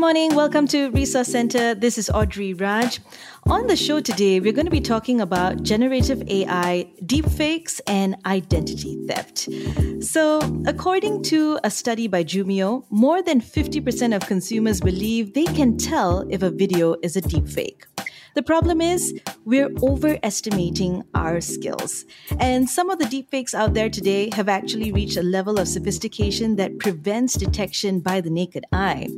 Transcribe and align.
Morning. 0.00 0.34
Welcome 0.34 0.66
to 0.68 0.88
Resource 0.92 1.28
Center. 1.28 1.74
This 1.74 1.98
is 1.98 2.08
Audrey 2.08 2.54
Raj. 2.54 3.00
On 3.44 3.66
the 3.66 3.76
show 3.76 4.00
today, 4.00 4.40
we're 4.40 4.54
going 4.54 4.64
to 4.64 4.70
be 4.70 4.80
talking 4.80 5.20
about 5.20 5.62
generative 5.62 6.26
AI, 6.26 6.90
deepfakes, 7.04 7.82
and 7.86 8.16
identity 8.24 8.96
theft. 9.06 9.46
So, 10.02 10.40
according 10.66 11.22
to 11.24 11.60
a 11.64 11.70
study 11.70 12.08
by 12.08 12.24
Jumio, 12.24 12.86
more 12.88 13.20
than 13.20 13.42
50% 13.42 14.16
of 14.16 14.26
consumers 14.26 14.80
believe 14.80 15.34
they 15.34 15.44
can 15.44 15.76
tell 15.76 16.26
if 16.30 16.42
a 16.42 16.50
video 16.50 16.96
is 17.02 17.16
a 17.16 17.20
deepfake. 17.20 17.82
The 18.34 18.42
problem 18.42 18.80
is 18.80 19.18
we're 19.44 19.70
overestimating 19.82 21.02
our 21.14 21.40
skills. 21.40 22.04
And 22.38 22.68
some 22.68 22.90
of 22.90 22.98
the 22.98 23.06
deepfakes 23.06 23.54
out 23.54 23.74
there 23.74 23.90
today 23.90 24.30
have 24.34 24.48
actually 24.48 24.92
reached 24.92 25.16
a 25.16 25.22
level 25.22 25.58
of 25.58 25.66
sophistication 25.66 26.56
that 26.56 26.78
prevents 26.78 27.34
detection 27.34 28.00
by 28.00 28.20
the 28.20 28.30
naked 28.30 28.64
eye. 28.72 29.08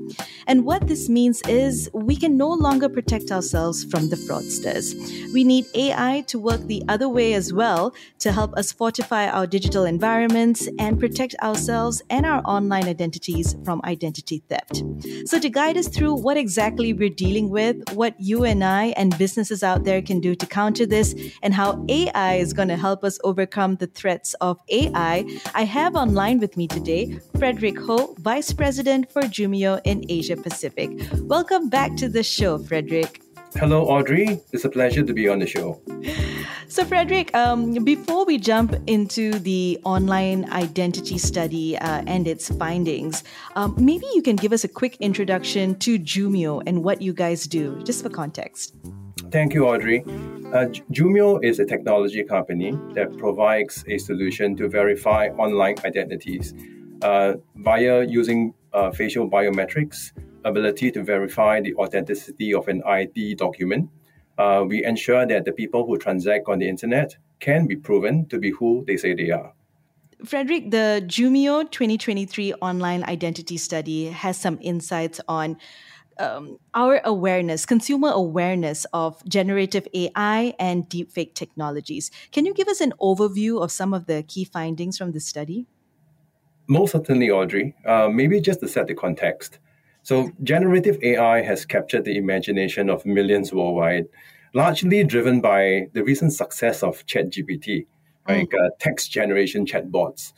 And 0.46 0.64
what 0.64 0.88
this 0.88 1.08
means 1.08 1.42
is 1.48 1.90
we 1.92 2.16
can 2.16 2.36
no 2.36 2.48
longer 2.48 2.88
protect 2.88 3.30
ourselves 3.30 3.84
from 3.84 4.08
the 4.08 4.16
fraudsters. 4.16 4.94
We 5.32 5.44
need 5.44 5.66
AI 5.74 6.24
to 6.28 6.38
work 6.38 6.62
the 6.62 6.82
other 6.88 7.08
way 7.08 7.34
as 7.34 7.52
well 7.52 7.94
to 8.20 8.32
help 8.32 8.54
us 8.56 8.72
fortify 8.72 9.28
our 9.28 9.46
digital 9.46 9.84
environments 9.84 10.68
and 10.78 10.98
protect 10.98 11.34
ourselves 11.42 12.02
and 12.08 12.24
our 12.24 12.42
online 12.44 12.88
identities 12.88 13.56
from 13.64 13.80
identity 13.84 14.42
theft. 14.48 14.82
So, 15.26 15.38
to 15.38 15.48
guide 15.48 15.76
us 15.76 15.88
through 15.88 16.14
what 16.14 16.36
exactly 16.36 16.92
we're 16.92 17.08
dealing 17.08 17.50
with, 17.50 17.76
what 17.92 18.14
you 18.18 18.44
and 18.44 18.64
I 18.64 18.86
and 19.02 19.18
businesses 19.18 19.64
out 19.64 19.82
there 19.82 20.00
can 20.00 20.20
do 20.20 20.36
to 20.36 20.46
counter 20.46 20.86
this, 20.86 21.14
and 21.42 21.52
how 21.52 21.84
AI 21.88 22.34
is 22.34 22.52
going 22.52 22.68
to 22.68 22.76
help 22.76 23.02
us 23.02 23.18
overcome 23.24 23.74
the 23.76 23.88
threats 23.88 24.32
of 24.34 24.60
AI, 24.68 25.26
I 25.54 25.64
have 25.64 25.96
online 25.96 26.38
with 26.38 26.56
me 26.56 26.68
today 26.68 27.18
Frederic 27.36 27.76
Ho, 27.80 28.14
Vice 28.20 28.52
President 28.52 29.10
for 29.10 29.22
Jumio 29.22 29.80
in 29.84 30.04
Asia 30.08 30.36
Pacific. 30.36 30.90
Welcome 31.22 31.68
back 31.68 31.96
to 31.96 32.08
the 32.08 32.22
show, 32.22 32.58
Frederic. 32.58 33.20
Hello, 33.56 33.84
Audrey. 33.84 34.40
It's 34.52 34.64
a 34.64 34.68
pleasure 34.68 35.02
to 35.02 35.12
be 35.12 35.28
on 35.28 35.38
the 35.38 35.46
show. 35.46 35.80
So, 36.68 36.84
Frederic, 36.84 37.34
um, 37.36 37.74
before 37.84 38.24
we 38.24 38.38
jump 38.38 38.74
into 38.86 39.38
the 39.38 39.78
online 39.84 40.50
identity 40.50 41.18
study 41.18 41.76
uh, 41.76 42.02
and 42.06 42.26
its 42.26 42.48
findings, 42.48 43.24
um, 43.56 43.74
maybe 43.78 44.06
you 44.14 44.22
can 44.22 44.36
give 44.36 44.52
us 44.52 44.64
a 44.64 44.68
quick 44.68 44.96
introduction 45.00 45.78
to 45.80 45.98
Jumio 45.98 46.62
and 46.66 46.82
what 46.82 47.02
you 47.02 47.12
guys 47.12 47.46
do, 47.46 47.78
just 47.84 48.02
for 48.02 48.08
context. 48.08 48.74
Thank 49.30 49.52
you, 49.52 49.66
Audrey. 49.68 50.02
Uh, 50.02 50.66
Jumio 50.90 51.42
is 51.44 51.58
a 51.58 51.66
technology 51.66 52.24
company 52.24 52.72
that 52.94 53.16
provides 53.18 53.84
a 53.86 53.98
solution 53.98 54.56
to 54.56 54.68
verify 54.68 55.28
online 55.38 55.76
identities 55.84 56.54
uh, 57.02 57.34
via 57.56 58.04
using 58.04 58.54
uh, 58.72 58.90
facial 58.90 59.28
biometrics, 59.28 60.12
ability 60.44 60.90
to 60.92 61.02
verify 61.02 61.60
the 61.60 61.74
authenticity 61.74 62.54
of 62.54 62.68
an 62.68 62.82
ID 62.84 63.34
document. 63.34 63.90
Uh, 64.38 64.64
we 64.66 64.84
ensure 64.84 65.26
that 65.26 65.44
the 65.44 65.52
people 65.52 65.86
who 65.86 65.98
transact 65.98 66.48
on 66.48 66.58
the 66.58 66.68
internet 66.68 67.16
can 67.40 67.66
be 67.66 67.76
proven 67.76 68.26
to 68.26 68.38
be 68.38 68.50
who 68.50 68.84
they 68.86 68.96
say 68.96 69.14
they 69.14 69.30
are. 69.30 69.52
Frederic, 70.24 70.70
the 70.70 71.02
Jumio 71.06 71.68
2023 71.68 72.54
online 72.54 73.02
identity 73.04 73.56
study 73.56 74.06
has 74.06 74.36
some 74.38 74.58
insights 74.60 75.20
on 75.26 75.56
um, 76.18 76.58
our 76.74 77.00
awareness, 77.04 77.66
consumer 77.66 78.10
awareness 78.10 78.86
of 78.92 79.24
generative 79.28 79.88
AI 79.94 80.54
and 80.58 80.88
deepfake 80.88 81.34
technologies. 81.34 82.10
Can 82.30 82.46
you 82.46 82.54
give 82.54 82.68
us 82.68 82.80
an 82.80 82.92
overview 83.00 83.62
of 83.62 83.72
some 83.72 83.92
of 83.92 84.06
the 84.06 84.22
key 84.22 84.44
findings 84.44 84.96
from 84.96 85.12
the 85.12 85.20
study? 85.20 85.66
Most 86.68 86.92
certainly, 86.92 87.30
Audrey. 87.30 87.74
Uh, 87.84 88.08
maybe 88.08 88.40
just 88.40 88.60
to 88.60 88.68
set 88.68 88.86
the 88.86 88.94
context. 88.94 89.58
So, 90.02 90.30
generative 90.42 90.98
AI 91.02 91.42
has 91.42 91.64
captured 91.64 92.04
the 92.04 92.16
imagination 92.16 92.90
of 92.90 93.06
millions 93.06 93.52
worldwide, 93.52 94.06
largely 94.54 95.04
driven 95.04 95.40
by 95.40 95.88
the 95.92 96.02
recent 96.02 96.32
success 96.32 96.82
of 96.82 97.06
ChatGPT, 97.06 97.86
like 98.28 98.52
uh, 98.52 98.70
text 98.78 99.12
generation 99.12 99.64
chatbots. 99.64 100.32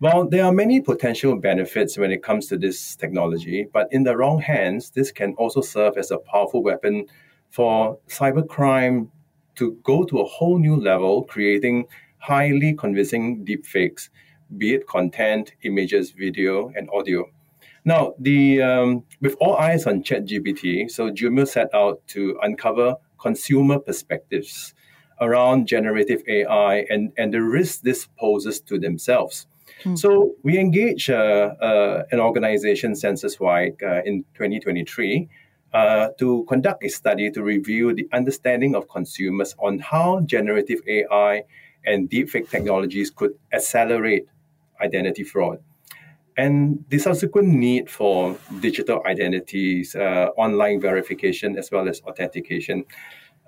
Well, 0.00 0.28
there 0.28 0.44
are 0.44 0.52
many 0.52 0.80
potential 0.80 1.34
benefits 1.36 1.98
when 1.98 2.12
it 2.12 2.22
comes 2.22 2.46
to 2.46 2.56
this 2.56 2.94
technology, 2.94 3.66
but 3.72 3.88
in 3.90 4.04
the 4.04 4.16
wrong 4.16 4.40
hands, 4.40 4.90
this 4.90 5.10
can 5.10 5.34
also 5.34 5.60
serve 5.60 5.96
as 5.96 6.12
a 6.12 6.18
powerful 6.18 6.62
weapon 6.62 7.06
for 7.50 7.98
cybercrime 8.06 9.08
to 9.56 9.72
go 9.82 10.04
to 10.04 10.20
a 10.20 10.24
whole 10.24 10.58
new 10.58 10.76
level, 10.76 11.24
creating 11.24 11.86
highly 12.18 12.74
convincing 12.74 13.44
deepfakes, 13.44 14.08
be 14.56 14.74
it 14.74 14.86
content, 14.86 15.52
images, 15.62 16.12
video, 16.12 16.70
and 16.76 16.88
audio. 16.94 17.28
Now, 17.88 18.12
the 18.18 18.60
um, 18.60 19.04
with 19.22 19.34
all 19.40 19.56
eyes 19.56 19.86
on 19.86 20.02
ChatGPT, 20.02 20.90
so 20.90 21.10
Jumio 21.10 21.48
set 21.48 21.74
out 21.74 22.06
to 22.08 22.38
uncover 22.42 22.96
consumer 23.18 23.78
perspectives 23.78 24.74
around 25.22 25.66
generative 25.66 26.22
AI 26.28 26.84
and, 26.90 27.12
and 27.16 27.32
the 27.32 27.40
risks 27.40 27.78
this 27.78 28.06
poses 28.18 28.60
to 28.68 28.78
themselves. 28.78 29.46
Hmm. 29.82 29.96
So 29.96 30.34
we 30.42 30.58
engaged 30.58 31.08
uh, 31.08 31.54
uh, 31.62 32.02
an 32.12 32.20
organization, 32.20 32.92
CensusWide, 32.92 33.82
uh, 33.82 34.02
in 34.04 34.22
2023 34.34 35.26
uh, 35.72 36.08
to 36.18 36.44
conduct 36.46 36.84
a 36.84 36.90
study 36.90 37.30
to 37.30 37.42
review 37.42 37.94
the 37.94 38.06
understanding 38.12 38.74
of 38.74 38.86
consumers 38.90 39.54
on 39.58 39.78
how 39.78 40.20
generative 40.26 40.82
AI 40.86 41.44
and 41.86 42.10
deepfake 42.10 42.50
technologies 42.50 43.10
could 43.10 43.32
accelerate 43.50 44.26
identity 44.82 45.24
fraud. 45.24 45.60
And 46.38 46.84
the 46.88 47.00
subsequent 47.00 47.48
need 47.48 47.90
for 47.90 48.38
digital 48.60 49.02
identities, 49.04 49.96
uh, 49.96 50.28
online 50.36 50.80
verification, 50.80 51.58
as 51.58 51.72
well 51.72 51.88
as 51.88 52.00
authentication. 52.02 52.84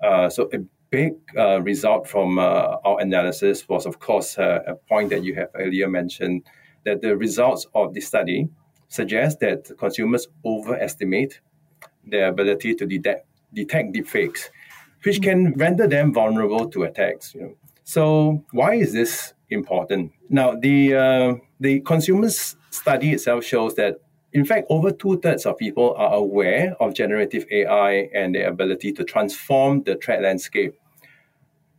Uh, 0.03 0.29
so 0.29 0.49
a 0.51 0.57
big 0.89 1.13
uh, 1.37 1.61
result 1.61 2.05
from 2.05 2.37
uh, 2.37 2.75
our 2.83 2.99
analysis 2.99 3.69
was, 3.69 3.85
of 3.85 3.99
course, 3.99 4.37
uh, 4.37 4.59
a 4.67 4.75
point 4.75 5.09
that 5.09 5.23
you 5.23 5.33
have 5.35 5.47
earlier 5.55 5.87
mentioned 5.87 6.43
that 6.83 7.01
the 7.01 7.15
results 7.15 7.65
of 7.73 7.93
the 7.93 8.01
study 8.01 8.49
suggest 8.89 9.39
that 9.39 9.71
consumers 9.79 10.27
overestimate 10.43 11.39
their 12.05 12.27
ability 12.27 12.75
to 12.75 12.85
detect, 12.85 13.25
detect 13.53 13.93
deepfakes, 13.93 14.49
which 15.03 15.21
can 15.21 15.53
render 15.53 15.87
them 15.87 16.13
vulnerable 16.13 16.69
to 16.69 16.83
attacks. 16.83 17.33
You 17.35 17.41
know. 17.41 17.55
So, 17.85 18.43
why 18.51 18.73
is 18.73 18.91
this 18.91 19.33
important? 19.49 20.11
Now, 20.29 20.55
the 20.59 20.95
uh, 20.95 21.35
the 21.61 21.79
consumers 21.81 22.57
study 22.71 23.11
itself 23.11 23.45
shows 23.45 23.75
that 23.75 23.97
in 24.33 24.45
fact, 24.45 24.67
over 24.69 24.91
two 24.91 25.19
thirds 25.19 25.45
of 25.45 25.57
people 25.57 25.93
are 25.97 26.13
aware 26.13 26.73
of 26.79 26.93
generative 26.93 27.45
AI 27.51 28.09
and 28.13 28.33
their 28.33 28.47
ability 28.47 28.93
to 28.93 29.03
transform 29.03 29.83
the 29.83 29.97
threat 29.97 30.21
landscape 30.21 30.73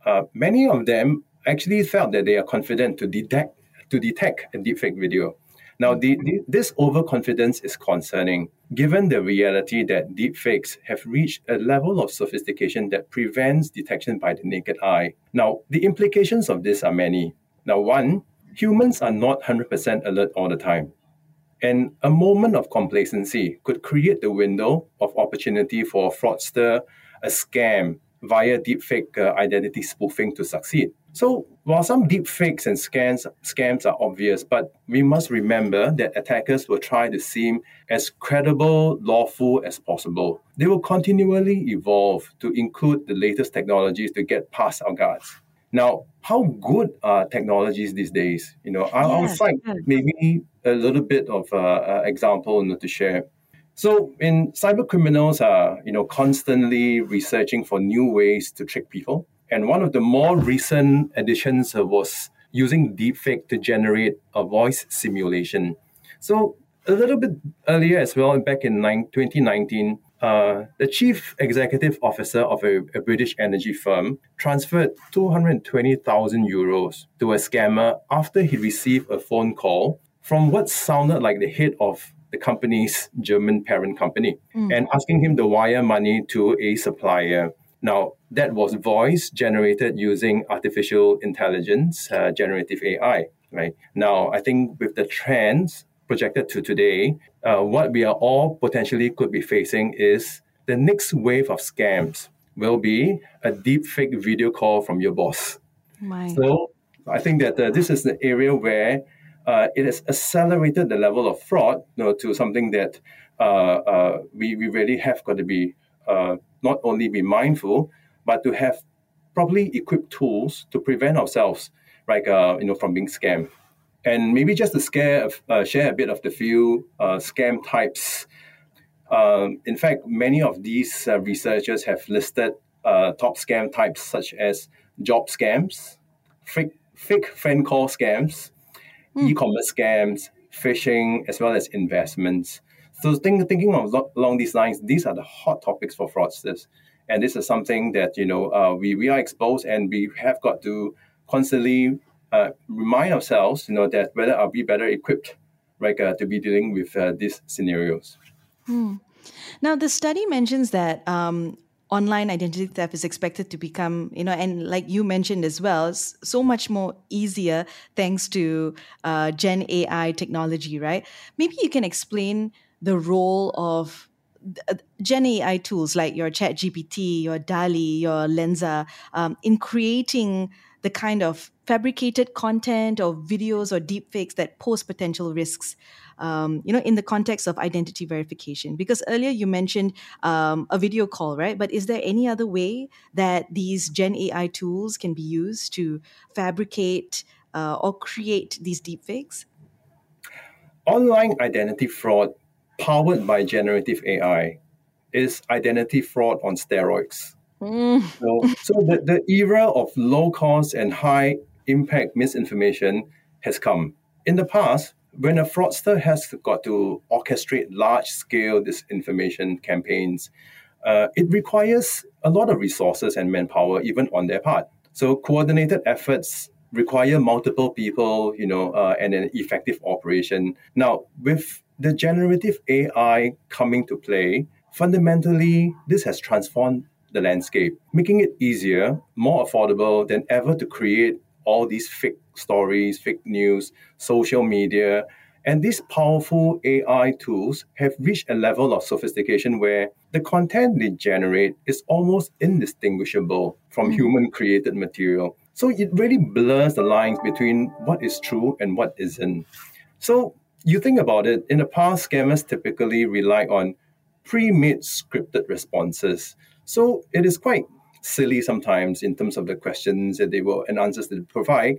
uh, 0.05 0.23
many 0.33 0.67
of 0.67 0.85
them 0.85 1.23
actually 1.47 1.83
felt 1.83 2.11
that 2.11 2.25
they 2.25 2.37
are 2.37 2.43
confident 2.43 2.97
to 2.99 3.07
detect 3.07 3.57
to 3.89 3.99
detect 3.99 4.55
a 4.55 4.57
deepfake 4.57 4.99
video. 4.99 5.35
Now, 5.79 5.93
the, 5.93 6.17
the, 6.23 6.39
this 6.47 6.73
overconfidence 6.79 7.59
is 7.61 7.75
concerning, 7.75 8.49
given 8.73 9.09
the 9.09 9.21
reality 9.21 9.83
that 9.85 10.15
deepfakes 10.15 10.77
have 10.83 11.05
reached 11.05 11.41
a 11.49 11.57
level 11.57 12.01
of 12.01 12.09
sophistication 12.09 12.89
that 12.89 13.09
prevents 13.09 13.69
detection 13.69 14.19
by 14.19 14.33
the 14.35 14.43
naked 14.43 14.77
eye. 14.81 15.13
Now, 15.33 15.59
the 15.69 15.83
implications 15.83 16.49
of 16.49 16.63
this 16.63 16.83
are 16.83 16.93
many. 16.93 17.35
Now, 17.65 17.79
one, 17.79 18.23
humans 18.55 19.01
are 19.01 19.11
not 19.11 19.41
100% 19.41 20.05
alert 20.05 20.31
all 20.35 20.49
the 20.49 20.57
time. 20.57 20.91
And 21.61 21.91
a 22.01 22.09
moment 22.09 22.55
of 22.55 22.69
complacency 22.69 23.59
could 23.63 23.83
create 23.83 24.21
the 24.21 24.31
window 24.31 24.87
of 24.99 25.17
opportunity 25.17 25.83
for 25.83 26.11
a 26.11 26.15
fraudster, 26.15 26.81
a 27.23 27.27
scam, 27.27 27.99
via 28.23 28.57
deepfake 28.57 29.17
uh, 29.17 29.33
identity 29.37 29.81
spoofing 29.81 30.33
to 30.35 30.43
succeed. 30.43 30.91
So 31.11 31.45
while 31.63 31.83
some 31.83 32.07
deepfakes 32.07 32.65
and 32.65 32.75
scams 32.75 33.27
scams 33.43 33.85
are 33.85 33.97
obvious, 33.99 34.43
but 34.43 34.73
we 34.87 35.03
must 35.03 35.29
remember 35.29 35.91
that 35.91 36.17
attackers 36.17 36.67
will 36.67 36.79
try 36.79 37.09
to 37.09 37.19
seem 37.19 37.59
as 37.89 38.09
credible, 38.09 38.97
lawful 39.01 39.61
as 39.65 39.77
possible. 39.77 40.41
They 40.57 40.67
will 40.67 40.79
continually 40.79 41.65
evolve 41.67 42.33
to 42.39 42.51
include 42.53 43.05
the 43.07 43.13
latest 43.13 43.53
technologies 43.53 44.11
to 44.13 44.23
get 44.23 44.49
past 44.51 44.81
our 44.81 44.93
guards. 44.93 45.42
Now, 45.73 46.05
how 46.21 46.43
good 46.61 46.91
are 47.01 47.27
technologies 47.27 47.95
these 47.95 48.11
days? 48.11 48.55
You 48.63 48.71
know, 48.71 48.83
I'll, 48.83 49.11
I'll 49.11 49.27
cite 49.27 49.55
maybe 49.87 50.41
a 50.63 50.71
little 50.71 51.01
bit 51.01 51.27
of 51.29 51.47
uh, 51.51 51.57
uh, 51.57 52.03
example 52.05 52.77
to 52.77 52.87
share. 52.87 53.25
So, 53.73 54.13
in 54.19 54.51
cyber 54.51 54.87
criminals 54.87 55.41
are 55.41 55.79
you 55.83 55.91
know 55.91 56.05
constantly 56.05 57.01
researching 57.01 57.65
for 57.65 57.79
new 57.79 58.05
ways 58.05 58.51
to 58.51 58.65
trick 58.65 58.87
people, 58.91 59.27
and 59.49 59.67
one 59.67 59.81
of 59.81 59.93
the 59.93 59.99
more 59.99 60.37
recent 60.37 61.11
additions 61.15 61.73
was 61.73 62.29
using 62.51 62.95
deepfake 62.95 63.47
to 63.47 63.57
generate 63.57 64.13
a 64.35 64.43
voice 64.43 64.85
simulation. 64.89 65.75
So, 66.19 66.55
a 66.85 66.91
little 66.91 67.17
bit 67.17 67.31
earlier 67.67 67.97
as 67.97 68.15
well, 68.15 68.37
back 68.39 68.63
in 68.63 68.79
2019, 68.83 69.97
uh, 70.23 70.65
the 70.79 70.87
chief 70.87 71.35
executive 71.37 71.99
officer 72.01 72.41
of 72.41 72.63
a, 72.63 72.77
a, 72.95 73.01
British 73.01 73.35
energy 73.37 73.73
firm 73.73 74.17
transferred 74.37 74.91
220,000 75.11 76.49
euros 76.49 77.07
to 77.19 77.33
a 77.33 77.35
scammer 77.35 77.99
after 78.09 78.41
he 78.41 78.55
received 78.55 79.11
a 79.11 79.19
phone 79.19 79.53
call 79.53 79.99
from 80.21 80.49
what 80.49 80.69
sounded 80.69 81.21
like 81.21 81.39
the 81.39 81.51
head 81.51 81.73
of 81.81 82.13
the 82.31 82.37
company's 82.37 83.09
German 83.19 83.65
parent 83.65 83.99
company 83.99 84.37
mm. 84.55 84.73
and 84.73 84.87
asking 84.93 85.21
him 85.21 85.35
to 85.35 85.45
wire 85.45 85.83
money 85.83 86.23
to 86.29 86.57
a 86.61 86.77
supplier. 86.77 87.51
Now, 87.81 88.13
that 88.31 88.53
was 88.53 88.75
voice 88.75 89.29
generated 89.29 89.99
using 89.99 90.45
artificial 90.49 91.17
intelligence, 91.21 92.09
uh, 92.09 92.31
generative 92.31 92.81
AI, 92.81 93.25
right? 93.51 93.75
Now, 93.93 94.31
I 94.31 94.39
think 94.39 94.79
with 94.79 94.95
the 94.95 95.05
trends 95.05 95.83
projected 96.07 96.47
to 96.49 96.61
today, 96.61 97.17
uh, 97.43 97.61
what 97.61 97.91
we 97.91 98.03
are 98.03 98.15
all 98.15 98.55
potentially 98.55 99.09
could 99.09 99.31
be 99.31 99.41
facing 99.41 99.93
is 99.93 100.41
the 100.65 100.77
next 100.77 101.13
wave 101.13 101.49
of 101.49 101.59
scams 101.59 102.29
will 102.55 102.77
be 102.77 103.19
a 103.43 103.51
deep 103.51 103.85
fake 103.85 104.13
video 104.13 104.51
call 104.51 104.81
from 104.81 105.01
your 105.01 105.11
boss. 105.11 105.59
My. 105.99 106.27
So 106.35 106.71
I 107.07 107.19
think 107.19 107.41
that 107.41 107.59
uh, 107.59 107.71
this 107.71 107.89
is 107.89 108.03
the 108.03 108.17
area 108.23 108.55
where 108.55 109.03
uh, 109.45 109.67
it 109.75 109.85
has 109.85 110.03
accelerated 110.07 110.89
the 110.89 110.95
level 110.95 111.27
of 111.27 111.41
fraud 111.41 111.83
you 111.95 112.03
know, 112.03 112.13
to 112.13 112.33
something 112.33 112.71
that 112.71 112.99
uh, 113.39 113.43
uh, 113.43 114.21
we, 114.33 114.55
we 114.55 114.69
really 114.69 114.97
have 114.97 115.23
got 115.23 115.37
to 115.37 115.43
be 115.43 115.75
uh, 116.07 116.37
not 116.61 116.79
only 116.83 117.09
be 117.09 117.21
mindful, 117.21 117.91
but 118.25 118.43
to 118.43 118.51
have 118.51 118.81
properly 119.33 119.69
equipped 119.75 120.11
tools 120.11 120.65
to 120.71 120.79
prevent 120.79 121.17
ourselves, 121.17 121.71
like 122.07 122.25
you 122.25 122.63
know, 122.63 122.75
from 122.75 122.93
being 122.93 123.07
scammed. 123.07 123.49
And 124.05 124.33
maybe 124.33 124.53
just 124.53 124.73
to 124.73 124.79
scare, 124.79 125.29
uh, 125.49 125.63
share 125.63 125.89
a 125.89 125.93
bit 125.93 126.09
of 126.09 126.21
the 126.21 126.29
few 126.29 126.87
uh, 126.99 127.17
scam 127.17 127.65
types. 127.65 128.27
Um, 129.09 129.59
in 129.65 129.77
fact, 129.77 130.05
many 130.05 130.41
of 130.41 130.61
these 130.61 131.07
uh, 131.07 131.19
researchers 131.21 131.83
have 131.83 132.07
listed 132.09 132.53
uh, 132.83 133.13
top 133.13 133.37
scam 133.37 133.71
types 133.71 134.01
such 134.01 134.33
as 134.33 134.67
job 135.01 135.27
scams, 135.27 135.97
fake, 136.43 136.77
fake 136.95 137.27
friend 137.27 137.65
call 137.65 137.87
scams, 137.87 138.51
mm. 139.15 139.29
e-commerce 139.29 139.71
scams, 139.71 140.29
phishing, 140.51 141.23
as 141.29 141.39
well 141.39 141.53
as 141.53 141.67
investments. 141.67 142.61
So 143.01 143.15
think, 143.15 143.47
thinking 143.47 143.73
of, 143.73 143.93
along 144.17 144.37
these 144.37 144.53
lines, 144.53 144.81
these 144.83 145.05
are 145.05 145.15
the 145.15 145.23
hot 145.23 145.61
topics 145.61 145.95
for 145.95 146.09
fraudsters. 146.09 146.67
And 147.09 147.21
this 147.21 147.35
is 147.35 147.45
something 147.45 147.91
that, 147.93 148.17
you 148.17 148.25
know, 148.25 148.51
uh, 148.53 148.75
we, 148.75 148.95
we 148.95 149.09
are 149.09 149.19
exposed 149.19 149.65
and 149.65 149.89
we 149.89 150.09
have 150.17 150.39
got 150.41 150.61
to 150.63 150.95
constantly 151.27 151.99
uh, 152.33 152.49
remind 152.67 153.13
ourselves, 153.13 153.69
you 153.69 153.75
know, 153.75 153.87
that 153.87 154.09
whether 154.15 154.35
are 154.35 154.49
we 154.49 154.63
better 154.63 154.87
equipped, 154.87 155.37
right, 155.79 155.99
uh, 155.99 156.15
to 156.15 156.25
be 156.25 156.39
dealing 156.39 156.73
with 156.73 156.95
uh, 156.97 157.13
these 157.15 157.41
scenarios. 157.45 158.17
Hmm. 158.65 158.95
Now, 159.61 159.75
the 159.75 159.87
study 159.87 160.25
mentions 160.25 160.71
that 160.71 161.07
um, 161.07 161.57
online 161.91 162.31
identity 162.31 162.65
theft 162.65 162.95
is 162.95 163.03
expected 163.03 163.51
to 163.51 163.57
become, 163.57 164.11
you 164.15 164.23
know, 164.23 164.31
and 164.31 164.67
like 164.67 164.89
you 164.89 165.03
mentioned 165.03 165.45
as 165.45 165.61
well, 165.61 165.93
so 165.93 166.41
much 166.41 166.69
more 166.69 166.95
easier 167.09 167.65
thanks 167.95 168.27
to 168.29 168.73
uh, 169.03 169.31
Gen 169.31 169.65
AI 169.69 170.11
technology, 170.13 170.79
right? 170.79 171.05
Maybe 171.37 171.55
you 171.61 171.69
can 171.69 171.83
explain 171.83 172.51
the 172.81 172.97
role 172.97 173.51
of 173.55 174.09
uh, 174.67 174.73
Gen 175.03 175.25
AI 175.27 175.57
tools 175.57 175.95
like 175.95 176.15
your 176.15 176.31
Chat 176.31 176.55
GPT, 176.55 177.21
your 177.21 177.37
DALL-E, 177.37 177.99
your 177.99 178.27
Lensa 178.27 178.87
um, 179.13 179.37
in 179.43 179.57
creating 179.57 180.49
the 180.83 180.89
kind 180.89 181.23
of 181.23 181.49
fabricated 181.65 182.33
content 182.33 182.99
or 182.99 183.15
videos 183.15 183.71
or 183.71 183.79
deepfakes 183.79 184.35
that 184.35 184.59
pose 184.59 184.83
potential 184.83 185.33
risks 185.33 185.75
um, 186.19 186.61
you 186.63 186.73
know 186.73 186.79
in 186.79 186.95
the 186.95 187.01
context 187.01 187.47
of 187.47 187.57
identity 187.57 188.05
verification. 188.05 188.75
Because 188.75 189.01
earlier 189.07 189.29
you 189.29 189.47
mentioned 189.47 189.93
um, 190.21 190.67
a 190.69 190.77
video 190.77 191.07
call 191.07 191.35
right? 191.35 191.57
But 191.57 191.71
is 191.71 191.87
there 191.87 192.01
any 192.03 192.27
other 192.27 192.45
way 192.45 192.89
that 193.13 193.47
these 193.51 193.89
gen 193.89 194.15
ai 194.15 194.47
tools 194.47 194.97
can 194.97 195.13
be 195.13 195.23
used 195.23 195.73
to 195.73 196.01
fabricate 196.35 197.23
uh, 197.53 197.77
or 197.81 197.97
create 197.97 198.59
these 198.61 198.81
deepfakes? 198.81 199.45
Online 200.85 201.33
identity 201.39 201.87
fraud 201.87 202.29
powered 202.79 203.25
by 203.25 203.43
generative 203.43 204.01
ai 204.05 204.59
is 205.13 205.41
identity 205.49 206.01
fraud 206.01 206.39
on 206.43 206.55
steroids 206.55 207.35
Mm. 207.63 208.01
So, 208.19 208.53
so 208.61 208.73
the, 208.81 209.01
the 209.03 209.31
era 209.31 209.69
of 209.69 209.89
low 209.95 210.31
cost 210.31 210.73
and 210.73 210.93
high 210.93 211.37
impact 211.67 212.15
misinformation 212.15 213.09
has 213.41 213.59
come. 213.59 213.93
In 214.25 214.35
the 214.35 214.45
past, 214.45 214.93
when 215.17 215.37
a 215.37 215.45
fraudster 215.45 215.99
has 215.99 216.33
got 216.43 216.63
to 216.63 217.01
orchestrate 217.11 217.67
large 217.69 218.07
scale 218.07 218.61
disinformation 218.61 219.61
campaigns, 219.61 220.29
uh, 220.85 221.07
it 221.15 221.29
requires 221.29 222.05
a 222.23 222.29
lot 222.29 222.49
of 222.49 222.57
resources 222.59 223.15
and 223.15 223.31
manpower, 223.31 223.81
even 223.81 224.09
on 224.13 224.27
their 224.27 224.39
part. 224.39 224.67
So, 224.91 225.15
coordinated 225.15 225.81
efforts 225.85 226.49
require 226.73 227.19
multiple 227.19 227.69
people, 227.69 228.35
you 228.35 228.47
know, 228.47 228.71
uh, 228.71 228.95
and 228.99 229.13
an 229.13 229.29
effective 229.33 229.79
operation. 229.85 230.55
Now, 230.75 231.05
with 231.21 231.61
the 231.79 231.93
generative 231.93 232.57
AI 232.67 233.33
coming 233.49 233.87
to 233.87 233.97
play, 233.97 234.47
fundamentally, 234.73 235.73
this 235.87 236.03
has 236.03 236.19
transformed 236.19 236.85
the 237.13 237.21
landscape, 237.21 237.79
making 237.93 238.19
it 238.19 238.35
easier, 238.39 238.99
more 239.15 239.45
affordable 239.45 240.07
than 240.07 240.23
ever 240.29 240.55
to 240.55 240.65
create 240.65 241.17
all 241.45 241.67
these 241.67 241.87
fake 241.87 242.17
stories, 242.35 242.99
fake 242.99 243.25
news, 243.25 243.71
social 243.97 244.43
media. 244.43 245.05
And 245.45 245.61
these 245.61 245.81
powerful 245.81 246.59
AI 246.63 247.13
tools 247.19 247.65
have 247.75 247.93
reached 247.99 248.29
a 248.29 248.33
level 248.33 248.73
of 248.73 248.83
sophistication 248.83 249.59
where 249.59 249.89
the 250.11 250.21
content 250.21 250.79
they 250.79 250.91
generate 250.91 251.55
is 251.65 251.83
almost 251.87 252.31
indistinguishable 252.39 253.57
from 253.69 253.91
mm. 253.91 253.95
human 253.95 254.31
created 254.31 254.75
material. 254.75 255.35
So 255.53 255.69
it 255.69 255.89
really 255.93 256.17
blurs 256.17 256.75
the 256.75 256.83
lines 256.83 257.19
between 257.23 257.67
what 257.85 258.01
is 258.01 258.19
true 258.19 258.55
and 258.59 258.77
what 258.77 258.95
isn't. 258.97 259.45
So 259.99 260.33
you 260.63 260.79
think 260.79 260.99
about 260.99 261.27
it, 261.27 261.45
in 261.49 261.57
the 261.57 261.65
past, 261.65 262.09
scammers 262.09 262.47
typically 262.47 263.05
rely 263.05 263.45
on 263.45 263.75
pre 264.23 264.49
made 264.51 264.79
scripted 264.79 265.49
responses 265.49 266.35
so 266.65 267.03
it 267.11 267.25
is 267.25 267.37
quite 267.37 267.65
silly 268.01 268.41
sometimes 268.41 269.01
in 269.01 269.15
terms 269.15 269.37
of 269.37 269.47
the 269.47 269.55
questions 269.55 270.17
that 270.17 270.31
they 270.31 270.41
will 270.41 270.65
and 270.67 270.77
answers 270.77 271.07
that 271.07 271.15
they 271.15 271.21
provide. 271.21 271.77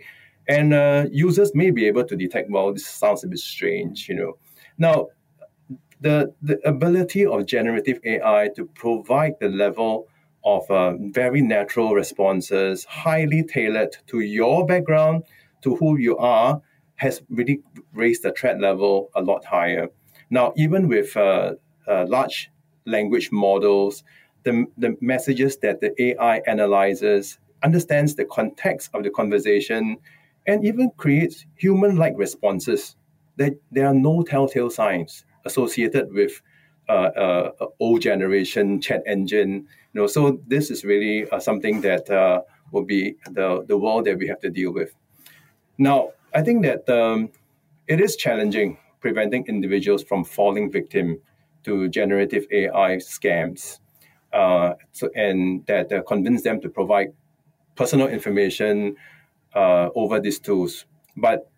And 0.48 0.74
uh, 0.74 1.06
users 1.10 1.54
may 1.54 1.70
be 1.70 1.86
able 1.86 2.04
to 2.04 2.16
detect, 2.16 2.50
well, 2.50 2.72
this 2.72 2.86
sounds 2.86 3.24
a 3.24 3.28
bit 3.28 3.38
strange, 3.38 4.08
you 4.08 4.14
know. 4.14 4.36
Now, 4.76 5.08
the, 6.00 6.34
the 6.42 6.58
ability 6.68 7.24
of 7.24 7.46
generative 7.46 7.98
AI 8.04 8.50
to 8.56 8.66
provide 8.74 9.34
the 9.40 9.48
level 9.48 10.06
of 10.44 10.70
uh, 10.70 10.94
very 10.98 11.40
natural 11.40 11.94
responses, 11.94 12.84
highly 12.84 13.42
tailored 13.42 13.96
to 14.08 14.20
your 14.20 14.66
background, 14.66 15.24
to 15.62 15.76
who 15.76 15.98
you 15.98 16.18
are, 16.18 16.60
has 16.96 17.22
really 17.30 17.60
raised 17.94 18.22
the 18.22 18.32
threat 18.32 18.60
level 18.60 19.10
a 19.14 19.22
lot 19.22 19.44
higher. 19.46 19.88
Now, 20.30 20.52
even 20.56 20.88
with 20.88 21.16
uh, 21.16 21.54
uh 21.88 22.06
large 22.06 22.50
language 22.86 23.30
models, 23.32 24.04
the, 24.44 24.66
the 24.78 24.96
messages 25.00 25.56
that 25.58 25.80
the 25.80 25.92
AI 26.00 26.38
analyzes, 26.46 27.38
understands 27.62 28.14
the 28.14 28.24
context 28.26 28.90
of 28.94 29.02
the 29.02 29.10
conversation, 29.10 29.96
and 30.46 30.64
even 30.64 30.90
creates 30.96 31.46
human 31.56 31.96
like 31.96 32.14
responses. 32.16 32.96
That 33.36 33.54
there 33.72 33.86
are 33.86 33.94
no 33.94 34.22
telltale 34.22 34.70
signs 34.70 35.24
associated 35.44 36.12
with 36.12 36.40
uh, 36.88 36.92
uh, 36.92 37.50
old 37.80 38.02
generation 38.02 38.80
chat 38.80 39.02
engine. 39.06 39.66
You 39.92 40.02
know, 40.02 40.06
so 40.06 40.40
this 40.46 40.70
is 40.70 40.84
really 40.84 41.28
uh, 41.30 41.40
something 41.40 41.80
that 41.80 42.08
uh, 42.10 42.42
will 42.70 42.84
be 42.84 43.16
the, 43.30 43.64
the 43.66 43.76
world 43.76 44.04
that 44.04 44.18
we 44.18 44.28
have 44.28 44.40
to 44.40 44.50
deal 44.50 44.72
with. 44.72 44.94
Now, 45.78 46.10
I 46.34 46.42
think 46.42 46.62
that 46.64 46.88
um, 46.88 47.30
it 47.88 48.00
is 48.00 48.16
challenging 48.16 48.78
preventing 49.00 49.44
individuals 49.48 50.02
from 50.02 50.24
falling 50.24 50.70
victim 50.70 51.20
to 51.64 51.88
generative 51.88 52.46
AI 52.50 52.96
scams 52.96 53.80
uh, 54.34 54.74
so, 54.92 55.08
and 55.14 55.64
that 55.66 55.92
uh, 55.92 56.02
convince 56.02 56.42
them 56.42 56.60
to 56.60 56.68
provide 56.68 57.12
personal 57.76 58.08
information 58.08 58.96
uh, 59.54 59.88
over 59.94 60.20
these 60.20 60.38
tools. 60.38 60.86
But 61.16 61.48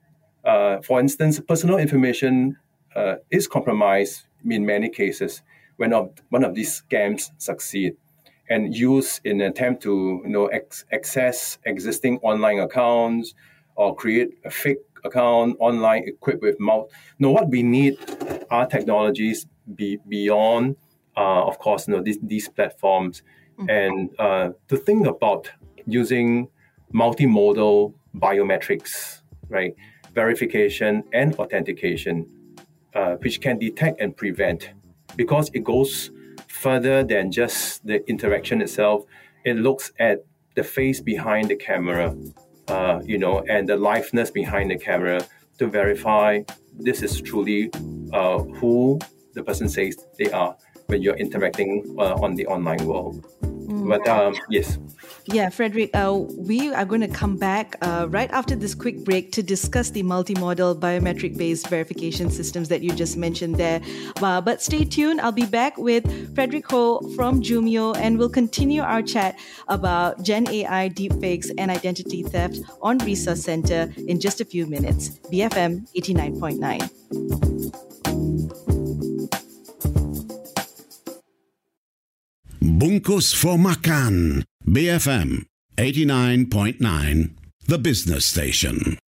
uh, 0.45 0.81
for 0.83 1.01
instance, 1.01 1.41
personal 1.41 1.79
information 1.79 2.57
uh, 2.95 3.17
is 3.31 3.49
compromised 3.49 4.25
in 4.49 4.65
many 4.65 4.89
cases 4.89 5.43
when 5.77 5.93
of, 5.93 6.11
one 6.31 6.45
of 6.45 6.55
these 6.55 6.83
scams 6.83 7.31
succeed 7.39 7.97
and 8.49 8.75
used 8.77 9.21
in 9.25 9.41
an 9.41 9.51
attempt 9.51 9.83
to 9.83 10.23
you 10.25 10.31
know 10.31 10.47
ex- 10.47 10.85
access 10.93 11.59
existing 11.65 12.19
online 12.19 12.61
accounts 12.61 13.35
or 13.75 13.95
create 13.95 14.31
a 14.45 14.51
fake 14.51 14.79
account 15.05 15.57
online 15.59 16.05
equipped 16.07 16.43
with 16.43 16.59
mouth. 16.61 16.89
No, 17.19 17.31
what 17.31 17.49
we 17.49 17.63
need 17.63 17.99
are 18.51 18.67
technologies 18.67 19.47
be 19.75 19.99
beyond 20.09 20.77
uh, 21.17 21.47
of 21.47 21.59
course, 21.59 21.89
you 21.89 21.95
know, 21.95 22.03
these, 22.03 22.19
these 22.23 22.49
platforms 22.49 23.23
mm-hmm. 23.59 23.71
and 23.71 24.11
uh, 24.19 24.51
to 24.69 24.77
think 24.77 25.07
about 25.07 25.51
using 25.87 26.49
multimodal 26.93 27.95
biometrics, 28.17 29.23
right? 29.49 29.75
Verification 30.15 31.05
and 31.13 31.35
authentication, 31.37 32.27
uh, 32.95 33.17
which 33.17 33.41
can 33.41 33.59
detect 33.59 34.01
and 34.01 34.17
prevent 34.17 34.71
because 35.17 35.51
it 35.55 35.65
goes 35.65 36.11
further 36.49 37.05
than 37.05 37.31
just 37.31 37.87
the 37.87 38.09
interaction 38.09 38.61
itself. 38.63 39.05
It 39.45 39.57
looks 39.57 39.93
at 39.99 40.25
the 40.55 40.65
face 40.65 41.01
behind 41.01 41.49
the 41.49 41.57
camera, 41.57 42.17
uh, 42.69 43.01
you 43.05 43.19
know, 43.19 43.45
and 43.49 43.69
the 43.69 43.77
liveness 43.77 44.33
behind 44.33 44.71
the 44.71 44.79
camera 44.79 45.27
to 45.59 45.67
verify 45.67 46.43
this 46.79 47.03
is 47.03 47.21
truly 47.21 47.71
uh, 48.13 48.39
who 48.39 48.99
the 49.35 49.43
person 49.43 49.69
says 49.69 49.97
they 50.19 50.31
are 50.31 50.57
when 50.87 51.03
you're 51.03 51.17
interacting 51.17 51.97
uh, 51.99 52.15
on 52.15 52.35
the 52.35 52.47
online 52.47 52.85
world. 52.87 53.27
Mm. 53.43 53.89
But 53.89 54.07
um, 54.09 54.35
yes. 54.49 54.79
Yeah, 55.27 55.49
Frederic, 55.49 55.91
uh, 55.95 56.17
we 56.17 56.73
are 56.73 56.85
going 56.85 57.01
to 57.01 57.09
come 57.09 57.37
back 57.37 57.75
uh, 57.83 58.07
right 58.09 58.31
after 58.31 58.55
this 58.55 58.75
quick 58.75 59.05
break 59.05 59.33
to 59.33 59.43
discuss 59.43 59.91
the 59.91 60.05
multimodal 60.05 60.79
biometric 60.79 61.37
based 61.37 61.69
verification 61.69 62.31
systems 62.31 62.69
that 62.69 62.83
you 62.83 62.93
just 62.93 63.17
mentioned 63.17 63.57
there. 63.57 63.81
Uh, 64.23 64.41
but 64.41 64.63
stay 64.63 64.85
tuned. 64.85 65.21
I'll 65.21 65.33
be 65.33 65.47
back 65.47 65.77
with 65.79 66.35
Frederic 66.35 66.71
Ho 66.71 67.01
from 67.17 67.43
Jumio 67.43 67.97
and 67.97 68.19
we'll 68.19 68.31
continue 68.31 68.83
our 68.83 69.03
chat 69.03 69.37
about 69.67 70.23
Gen 70.23 70.49
AI 70.49 70.89
deepfakes 70.91 71.51
and 71.59 71.71
identity 71.71 72.23
theft 72.23 72.61
on 72.83 72.99
Resource 72.99 73.43
Center 73.43 73.93
in 74.07 74.21
just 74.21 74.41
a 74.41 74.45
few 74.45 74.67
minutes. 74.67 75.19
BFM 75.33 75.89
89.9. 75.97 77.56
Bungkus 82.67 83.33
for 83.33 83.57
Makan. 83.57 84.43
BFM 84.67 85.47
89.9, 85.79 87.31
the 87.67 87.79
business 87.79 88.27
station. 88.27 88.99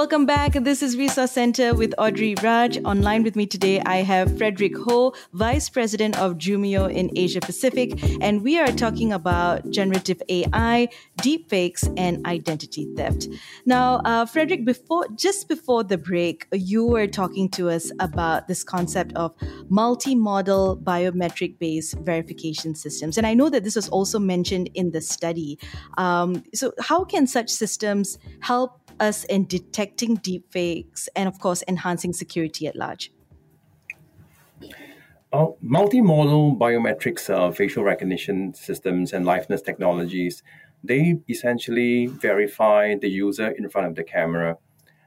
Welcome 0.00 0.24
back. 0.24 0.54
This 0.54 0.82
is 0.82 0.96
Resource 0.96 1.32
Center 1.32 1.74
with 1.74 1.92
Audrey 1.98 2.34
Raj. 2.42 2.78
Online 2.84 3.22
with 3.22 3.36
me 3.36 3.44
today, 3.44 3.82
I 3.84 3.96
have 3.96 4.38
Frederic 4.38 4.74
Ho, 4.78 5.12
Vice 5.34 5.68
President 5.68 6.18
of 6.18 6.38
Jumio 6.38 6.90
in 6.90 7.10
Asia 7.16 7.38
Pacific, 7.38 8.02
and 8.22 8.42
we 8.42 8.58
are 8.58 8.72
talking 8.72 9.12
about 9.12 9.70
generative 9.70 10.22
AI, 10.30 10.88
deepfakes, 11.20 11.82
and 11.98 12.26
identity 12.26 12.88
theft. 12.96 13.28
Now, 13.66 13.96
uh, 14.06 14.24
Frederic, 14.24 14.64
before 14.64 15.06
just 15.16 15.48
before 15.48 15.84
the 15.84 15.98
break, 15.98 16.46
you 16.50 16.86
were 16.86 17.06
talking 17.06 17.50
to 17.50 17.68
us 17.68 17.92
about 18.00 18.48
this 18.48 18.64
concept 18.64 19.12
of 19.16 19.36
multimodal 19.70 20.82
biometric-based 20.82 21.98
verification 21.98 22.74
systems, 22.74 23.18
and 23.18 23.26
I 23.26 23.34
know 23.34 23.50
that 23.50 23.64
this 23.64 23.76
was 23.76 23.90
also 23.90 24.18
mentioned 24.18 24.70
in 24.72 24.92
the 24.92 25.02
study. 25.02 25.58
Um, 25.98 26.42
so, 26.54 26.72
how 26.80 27.04
can 27.04 27.26
such 27.26 27.50
systems 27.50 28.16
help 28.40 28.80
us 28.98 29.24
in 29.24 29.46
detecting 29.46 29.89
deepfakes 29.96 31.08
and, 31.14 31.28
of 31.28 31.38
course, 31.38 31.62
enhancing 31.68 32.12
security 32.12 32.66
at 32.66 32.76
large? 32.76 33.12
Uh, 35.32 35.46
multimodal 35.64 36.58
biometrics, 36.58 37.30
uh, 37.30 37.52
facial 37.52 37.84
recognition 37.84 38.52
systems, 38.52 39.12
and 39.12 39.24
liveness 39.24 39.64
technologies, 39.64 40.42
they 40.82 41.18
essentially 41.28 42.06
verify 42.06 42.96
the 42.96 43.08
user 43.08 43.48
in 43.48 43.68
front 43.68 43.86
of 43.86 43.94
the 43.94 44.02
camera. 44.02 44.56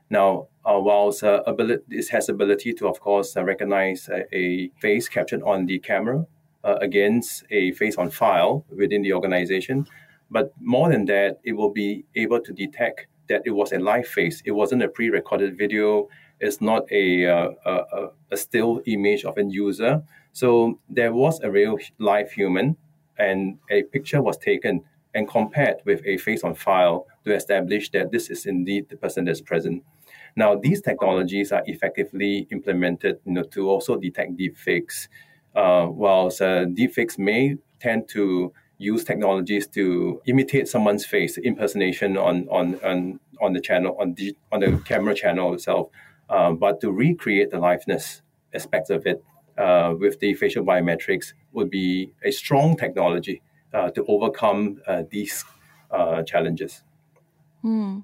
Now, 0.10 0.48
uh, 0.64 0.80
whilst 0.80 1.24
uh, 1.24 1.44
ability, 1.46 1.84
this 1.88 2.10
has 2.10 2.30
ability 2.30 2.74
to, 2.76 2.88
of 2.88 3.00
course, 3.02 3.36
uh, 3.36 3.44
recognize 3.44 4.08
a, 4.08 4.24
a, 4.34 4.70
face 4.80 5.10
captured 5.10 5.42
on 5.44 5.66
the 5.66 5.80
camera 5.80 6.26
uh, 6.64 6.76
against 6.80 7.44
a 7.52 7.72
face 7.74 7.98
on 7.98 8.10
file 8.10 8.66
within 8.70 9.02
the 9.02 9.12
organization, 9.12 9.88
but 10.32 10.54
more 10.62 10.90
than 10.90 11.06
that, 11.06 11.40
it 11.44 11.54
will 11.54 11.72
be 11.72 12.06
able 12.16 12.40
to 12.40 12.54
detect 12.54 13.08
that 13.30 13.42
it 13.46 13.52
was 13.52 13.72
a 13.72 13.80
live 13.80 14.08
face. 14.08 14.42
It 14.46 14.52
wasn't 14.52 14.84
a 14.84 14.88
pre-recorded 14.88 15.58
video. 15.58 16.08
It's 16.40 16.62
not 16.62 16.84
a, 16.92 17.28
uh, 17.28 17.50
a, 17.66 18.08
a 18.32 18.38
still 18.38 18.82
image 18.86 19.24
of 19.24 19.38
a 19.38 19.44
user. 19.44 20.04
So 20.34 20.80
there 20.90 21.14
was 21.14 21.40
a 21.42 21.50
real 21.50 21.78
live 22.00 22.32
human, 22.32 22.76
and 23.18 23.58
a 23.70 23.84
picture 23.84 24.22
was 24.22 24.38
taken 24.38 24.84
and 25.14 25.28
compared 25.28 25.78
with 25.86 26.02
a 26.06 26.18
face 26.18 26.44
on 26.44 26.56
file 26.56 27.06
to 27.24 27.36
establish 27.36 27.90
that 27.92 28.12
this 28.12 28.30
is 28.30 28.46
indeed 28.46 28.90
the 28.90 28.98
person 28.98 29.26
that's 29.26 29.42
present. 29.42 29.84
Now, 30.36 30.56
these 30.56 30.82
technologies 30.82 31.52
are 31.52 31.62
effectively 31.68 32.48
implemented 32.52 33.20
you 33.26 33.34
know, 33.34 33.44
to 33.44 33.70
also 33.70 33.98
detect 33.98 34.38
deepfakes. 34.38 35.08
Uh, 35.56 35.86
whilst 35.88 36.42
uh, 36.42 36.66
deepfakes 36.66 37.20
may 37.20 37.56
tend 37.80 38.10
to 38.10 38.52
use 38.84 39.04
technologies 39.04 39.68
to 39.68 40.22
imitate 40.26 40.68
someone's 40.68 41.06
face, 41.06 41.38
impersonation 41.38 42.18
on 42.18 42.48
on 42.50 42.80
on, 42.84 43.20
on 43.42 43.54
the 43.54 43.62
channel 43.62 43.96
on 44.00 44.14
the 44.16 44.36
on 44.52 44.60
the 44.60 44.78
camera 44.86 45.16
channel 45.16 45.54
itself, 45.54 45.90
um, 46.30 46.58
but 46.58 46.82
to 46.82 46.92
recreate 46.92 47.52
the 47.52 47.58
liveness 47.58 48.22
aspects 48.54 48.90
of 48.90 49.06
it 49.06 49.24
uh, 49.58 49.94
with 49.98 50.20
the 50.20 50.34
facial 50.34 50.66
biometrics 50.66 51.34
would 51.54 51.70
be 51.70 52.14
a 52.24 52.32
strong 52.32 52.76
technology 52.76 53.42
uh, 53.74 53.90
to 53.92 54.06
overcome 54.06 54.82
uh, 54.88 55.04
these 55.10 55.44
uh, 55.92 56.24
challenges. 56.24 56.84
Hmm. 57.62 58.00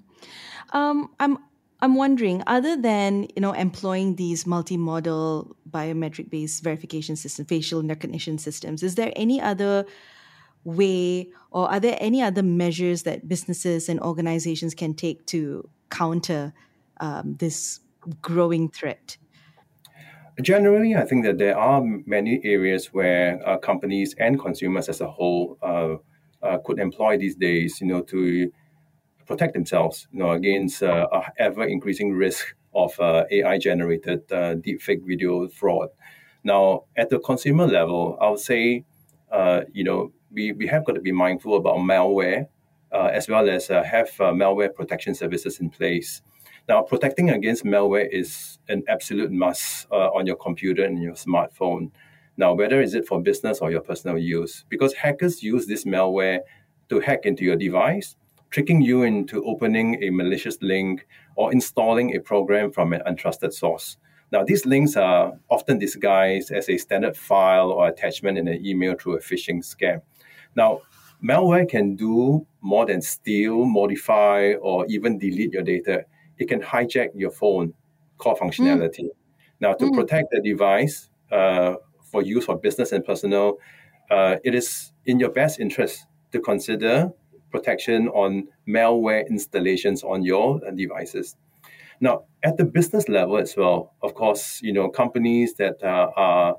Um, 0.71 1.09
I'm 1.19 1.37
I'm 1.81 1.95
wondering, 1.95 2.43
other 2.47 2.75
than 2.75 3.27
you 3.35 3.41
know 3.41 3.53
employing 3.53 4.15
these 4.15 4.43
multimodal 4.43 5.51
biometric-based 5.69 6.63
verification 6.63 7.15
systems, 7.15 7.47
facial 7.47 7.83
recognition 7.83 8.37
systems, 8.37 8.83
is 8.83 8.95
there 8.95 9.11
any 9.15 9.41
other 9.41 9.85
way, 10.75 11.29
or 11.51 11.69
are 11.69 11.79
there 11.79 11.97
any 11.99 12.21
other 12.21 12.43
measures 12.43 13.03
that 13.03 13.27
businesses 13.27 13.89
and 13.89 13.99
organizations 13.99 14.73
can 14.73 14.93
take 14.93 15.25
to 15.27 15.67
counter 15.89 16.53
um, 16.99 17.35
this 17.39 17.79
growing 18.21 18.69
threat? 18.69 19.17
Generally, 20.41 20.95
I 20.95 21.03
think 21.03 21.25
that 21.25 21.37
there 21.37 21.57
are 21.57 21.81
many 22.05 22.39
areas 22.43 22.93
where 22.93 23.45
uh, 23.45 23.57
companies 23.57 24.15
and 24.17 24.39
consumers 24.39 24.87
as 24.87 25.01
a 25.01 25.09
whole 25.09 25.57
uh, 25.61 25.95
uh, 26.41 26.57
could 26.59 26.79
employ 26.79 27.17
these 27.17 27.35
days, 27.35 27.81
you 27.81 27.87
know, 27.87 28.01
to 28.03 28.49
protect 29.25 29.53
themselves, 29.53 30.07
you 30.11 30.19
know, 30.19 30.31
against 30.31 30.81
uh, 30.81 31.07
a 31.11 31.23
ever 31.37 31.65
increasing 31.65 32.13
risk 32.13 32.55
of 32.73 32.97
uh, 32.99 33.25
AI-generated 33.29 34.31
uh, 34.31 34.55
deepfake 34.55 35.05
video 35.05 35.49
fraud. 35.49 35.89
Now, 36.43 36.85
at 36.95 37.09
the 37.09 37.19
consumer 37.19 37.67
level, 37.67 38.17
I 38.21 38.29
would 38.29 38.39
say, 38.39 38.85
you 39.73 39.83
know, 39.83 40.13
we, 40.31 40.51
we 40.53 40.67
have 40.67 40.85
got 40.85 40.93
to 40.93 41.01
be 41.01 41.11
mindful 41.11 41.55
about 41.55 41.77
malware 41.77 42.47
uh, 42.91 43.09
as 43.13 43.27
well 43.27 43.49
as 43.49 43.69
uh, 43.69 43.83
have 43.83 44.09
uh, 44.19 44.31
malware 44.31 44.73
protection 44.73 45.13
services 45.13 45.59
in 45.59 45.69
place. 45.69 46.21
Now, 46.67 46.81
protecting 46.81 47.31
against 47.31 47.63
malware 47.63 48.07
is 48.11 48.59
an 48.67 48.83
absolute 48.87 49.31
must 49.31 49.87
uh, 49.91 50.09
on 50.09 50.27
your 50.27 50.35
computer 50.35 50.83
and 50.83 51.01
your 51.01 51.13
smartphone. 51.13 51.91
Now, 52.37 52.53
whether 52.53 52.81
is 52.81 52.93
it 52.93 53.07
for 53.07 53.21
business 53.21 53.59
or 53.59 53.71
your 53.71 53.81
personal 53.81 54.17
use, 54.17 54.65
because 54.69 54.93
hackers 54.93 55.43
use 55.43 55.65
this 55.65 55.83
malware 55.83 56.39
to 56.89 56.99
hack 56.99 57.25
into 57.25 57.43
your 57.43 57.55
device, 57.55 58.15
tricking 58.49 58.81
you 58.81 59.03
into 59.03 59.43
opening 59.45 60.01
a 60.03 60.09
malicious 60.09 60.57
link 60.61 61.07
or 61.35 61.51
installing 61.51 62.15
a 62.15 62.19
program 62.19 62.71
from 62.71 62.93
an 62.93 63.01
untrusted 63.07 63.53
source. 63.53 63.97
Now, 64.31 64.43
these 64.43 64.65
links 64.65 64.95
are 64.95 65.33
often 65.49 65.79
disguised 65.79 66.51
as 66.51 66.69
a 66.69 66.77
standard 66.77 67.17
file 67.17 67.71
or 67.71 67.87
attachment 67.87 68.37
in 68.37 68.47
an 68.47 68.63
email 68.63 68.95
through 68.95 69.17
a 69.17 69.19
phishing 69.19 69.63
scam. 69.63 70.01
Now, 70.59 70.81
malware 71.23 71.69
can 71.69 71.95
do 71.95 72.45
more 72.59 72.85
than 72.85 73.01
steal, 73.01 73.63
modify, 73.63 74.55
or 74.55 74.85
even 74.87 75.17
delete 75.17 75.53
your 75.53 75.63
data. 75.63 76.03
It 76.37 76.49
can 76.49 76.61
hijack 76.61 77.11
your 77.15 77.31
phone 77.31 77.73
core 78.17 78.35
functionality. 78.35 79.05
Mm. 79.05 79.17
Now, 79.61 79.73
to 79.75 79.85
mm. 79.85 79.93
protect 79.93 80.31
the 80.31 80.41
device 80.41 81.09
uh, 81.31 81.75
for 82.11 82.21
use 82.21 82.43
for 82.43 82.57
business 82.57 82.91
and 82.91 83.05
personal, 83.05 83.57
uh, 84.11 84.35
it 84.43 84.53
is 84.53 84.91
in 85.05 85.17
your 85.17 85.29
best 85.29 85.61
interest 85.61 86.05
to 86.33 86.41
consider 86.41 87.09
protection 87.51 88.09
on 88.09 88.49
malware 88.67 89.25
installations 89.29 90.03
on 90.03 90.23
your 90.23 90.59
uh, 90.67 90.71
devices. 90.71 91.37
Now, 92.01 92.23
at 92.43 92.57
the 92.57 92.65
business 92.65 93.07
level 93.07 93.37
as 93.37 93.55
well, 93.55 93.93
of 94.01 94.13
course, 94.13 94.61
you 94.61 94.73
know 94.73 94.89
companies 94.89 95.53
that 95.53 95.81
uh, 95.81 96.11
are 96.17 96.57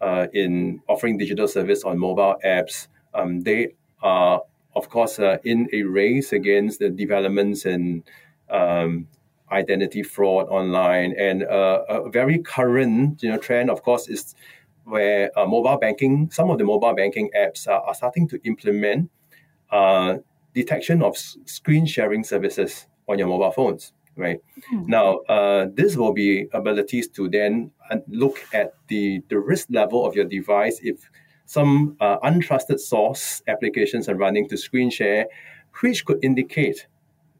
uh, 0.00 0.26
in 0.32 0.82
offering 0.88 1.18
digital 1.18 1.48
service 1.48 1.82
on 1.82 1.98
mobile 1.98 2.36
apps 2.44 2.86
um, 3.20 3.40
they 3.40 3.74
are, 4.02 4.42
of 4.74 4.88
course, 4.88 5.18
uh, 5.18 5.38
in 5.44 5.68
a 5.72 5.82
race 5.82 6.32
against 6.32 6.78
the 6.78 6.90
developments 6.90 7.66
in 7.66 8.04
um, 8.48 9.06
identity 9.50 10.02
fraud 10.02 10.48
online. 10.48 11.14
And 11.18 11.42
uh, 11.44 11.84
a 11.88 12.10
very 12.10 12.38
current 12.38 13.22
you 13.22 13.30
know, 13.30 13.38
trend, 13.38 13.70
of 13.70 13.82
course, 13.82 14.08
is 14.08 14.34
where 14.84 15.30
uh, 15.38 15.46
mobile 15.46 15.76
banking, 15.76 16.30
some 16.30 16.50
of 16.50 16.58
the 16.58 16.64
mobile 16.64 16.94
banking 16.94 17.30
apps 17.36 17.68
are, 17.68 17.80
are 17.80 17.94
starting 17.94 18.28
to 18.28 18.40
implement 18.44 19.10
uh, 19.70 20.16
detection 20.54 21.02
of 21.02 21.14
s- 21.14 21.36
screen 21.44 21.86
sharing 21.86 22.24
services 22.24 22.86
on 23.08 23.18
your 23.18 23.28
mobile 23.28 23.52
phones. 23.52 23.92
Right 24.16 24.40
mm-hmm. 24.72 24.90
now, 24.90 25.18
uh, 25.28 25.68
this 25.72 25.96
will 25.96 26.12
be 26.12 26.48
abilities 26.52 27.08
to 27.10 27.28
then 27.28 27.70
uh, 27.90 27.98
look 28.08 28.38
at 28.52 28.74
the 28.88 29.22
the 29.28 29.38
risk 29.38 29.68
level 29.70 30.04
of 30.04 30.16
your 30.16 30.24
device 30.24 30.80
if 30.82 31.08
some 31.50 31.96
uh, 31.98 32.16
untrusted 32.20 32.78
source 32.78 33.42
applications 33.48 34.08
are 34.08 34.14
running 34.14 34.48
to 34.48 34.56
screen 34.56 34.88
share, 34.88 35.26
which 35.80 36.04
could 36.04 36.20
indicate 36.22 36.86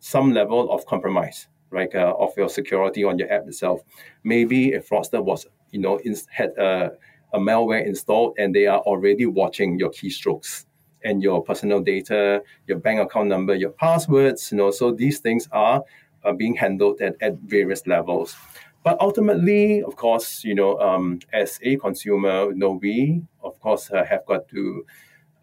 some 0.01 0.35
level 0.35 0.69
of 0.73 0.85
compromise 0.87 1.47
right, 1.71 1.95
uh, 1.95 2.13
of 2.19 2.31
your 2.37 2.49
security 2.49 3.05
on 3.05 3.21
your 3.21 3.33
app 3.33 3.47
itself. 3.47 3.83
Maybe 4.25 4.73
a 4.73 4.81
fraudster 4.81 5.23
was, 5.23 5.47
you 5.71 5.79
know, 5.79 5.99
in, 5.99 6.17
had 6.29 6.51
a, 6.59 6.91
a 7.33 7.39
malware 7.39 7.87
installed 7.87 8.35
and 8.37 8.53
they 8.53 8.67
are 8.67 8.81
already 8.81 9.27
watching 9.27 9.79
your 9.79 9.91
keystrokes 9.91 10.65
and 11.05 11.23
your 11.23 11.41
personal 11.45 11.81
data, 11.81 12.43
your 12.67 12.79
bank 12.79 12.99
account 12.99 13.29
number, 13.29 13.55
your 13.55 13.71
passwords, 13.71 14.51
you 14.51 14.59
know, 14.59 14.73
so 14.73 14.91
these 14.91 15.21
things 15.21 15.49
are, 15.53 15.85
are 16.25 16.35
being 16.35 16.57
handled 16.57 17.01
at, 17.01 17.15
at 17.21 17.39
various 17.47 17.87
levels. 17.87 18.35
But 18.83 19.01
ultimately, 19.01 19.83
of 19.83 19.97
course, 19.97 20.43
you 20.45 20.55
know, 20.55 20.79
um, 20.81 21.21
as 21.33 21.59
a 21.63 21.77
consumer, 21.77 22.45
you 22.51 22.55
know, 22.55 22.73
we 22.73 23.23
of 23.43 23.59
course 23.61 23.91
uh, 23.91 24.05
have 24.05 24.25
got 24.27 24.49
to 24.49 24.87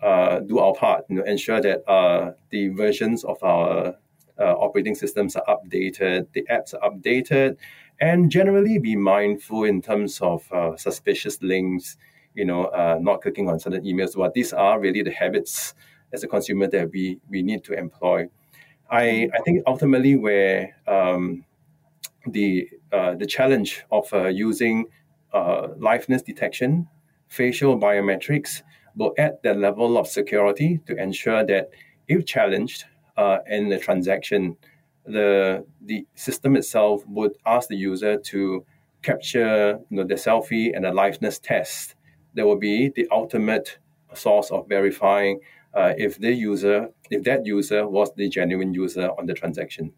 uh, 0.02 0.40
do 0.42 0.60
our 0.60 0.74
part, 0.74 1.06
you 1.10 1.18
know, 1.18 1.24
ensure 1.24 1.62
that 1.62 1.90
uh, 1.90 2.34
the 2.50 2.70
versions 2.70 3.24
of 3.24 3.42
our 3.44 3.96
uh, 4.40 4.54
operating 4.58 4.96
systems 4.96 5.36
are 5.36 5.46
updated, 5.48 6.28
the 6.34 6.46
apps 6.52 6.74
are 6.74 6.90
updated, 6.92 7.58
and 8.00 8.32
generally 8.32 8.80
be 8.80 8.96
mindful 8.96 9.64
in 9.64 9.82
terms 9.82 10.20
of 10.22 10.52
uh, 10.52 10.76
suspicious 10.78 11.42
links, 11.42 11.98
you 12.36 12.46
know, 12.46 12.66
uh, 12.66 12.98
not 13.02 13.22
clicking 13.22 13.50
on 13.50 13.60
certain 13.60 13.84
emails. 13.84 14.16
What 14.16 14.34
these 14.34 14.54
are 14.54 14.80
really 14.80 15.02
the 15.04 15.12
habits 15.12 15.74
as 16.14 16.24
a 16.24 16.28
consumer 16.28 16.68
that 16.68 16.92
we 16.92 17.20
we 17.30 17.42
need 17.44 17.64
to 17.66 17.74
employ. 17.74 18.28
I 18.90 19.30
I 19.34 19.40
think 19.46 19.64
ultimately 19.68 20.16
where 20.16 20.76
um, 20.88 21.46
the 22.32 22.70
uh, 22.92 23.16
the 23.16 23.26
challenge 23.26 23.86
of 23.92 24.12
uh, 24.14 24.28
using 24.28 24.86
uh, 25.34 25.68
liveness 25.78 26.24
detection, 26.24 26.88
facial 27.28 27.78
biometrics 27.80 28.62
will 28.96 29.14
add 29.18 29.38
that 29.44 29.58
level 29.58 29.98
of 29.98 30.08
security 30.08 30.80
to 30.88 30.96
ensure 30.98 31.46
that 31.46 31.70
if 32.08 32.26
challenged 32.26 32.86
uh, 33.18 33.40
in 33.48 33.70
the 33.70 33.78
transaction, 33.78 34.58
the 35.06 35.66
the 35.86 36.06
system 36.16 36.56
itself 36.56 37.06
would 37.08 37.34
ask 37.46 37.70
the 37.70 37.76
user 37.76 38.18
to 38.18 38.66
capture 39.02 39.80
you 39.90 39.98
know, 39.98 40.04
the 40.04 40.16
selfie 40.16 40.76
and 40.76 40.86
a 40.86 40.92
liveness 40.92 41.40
test. 41.42 41.96
There 42.34 42.46
will 42.46 42.58
be 42.60 42.90
the 42.90 43.08
ultimate 43.12 43.78
source 44.14 44.52
of 44.52 44.68
verifying 44.68 45.40
uh, 45.74 45.94
if 45.98 46.20
the 46.20 46.32
user, 46.32 46.90
if 47.10 47.24
that 47.24 47.46
user 47.46 47.88
was 47.88 48.14
the 48.16 48.30
genuine 48.30 48.74
user 48.74 49.10
on 49.18 49.26
the 49.26 49.34
transaction. 49.34 49.94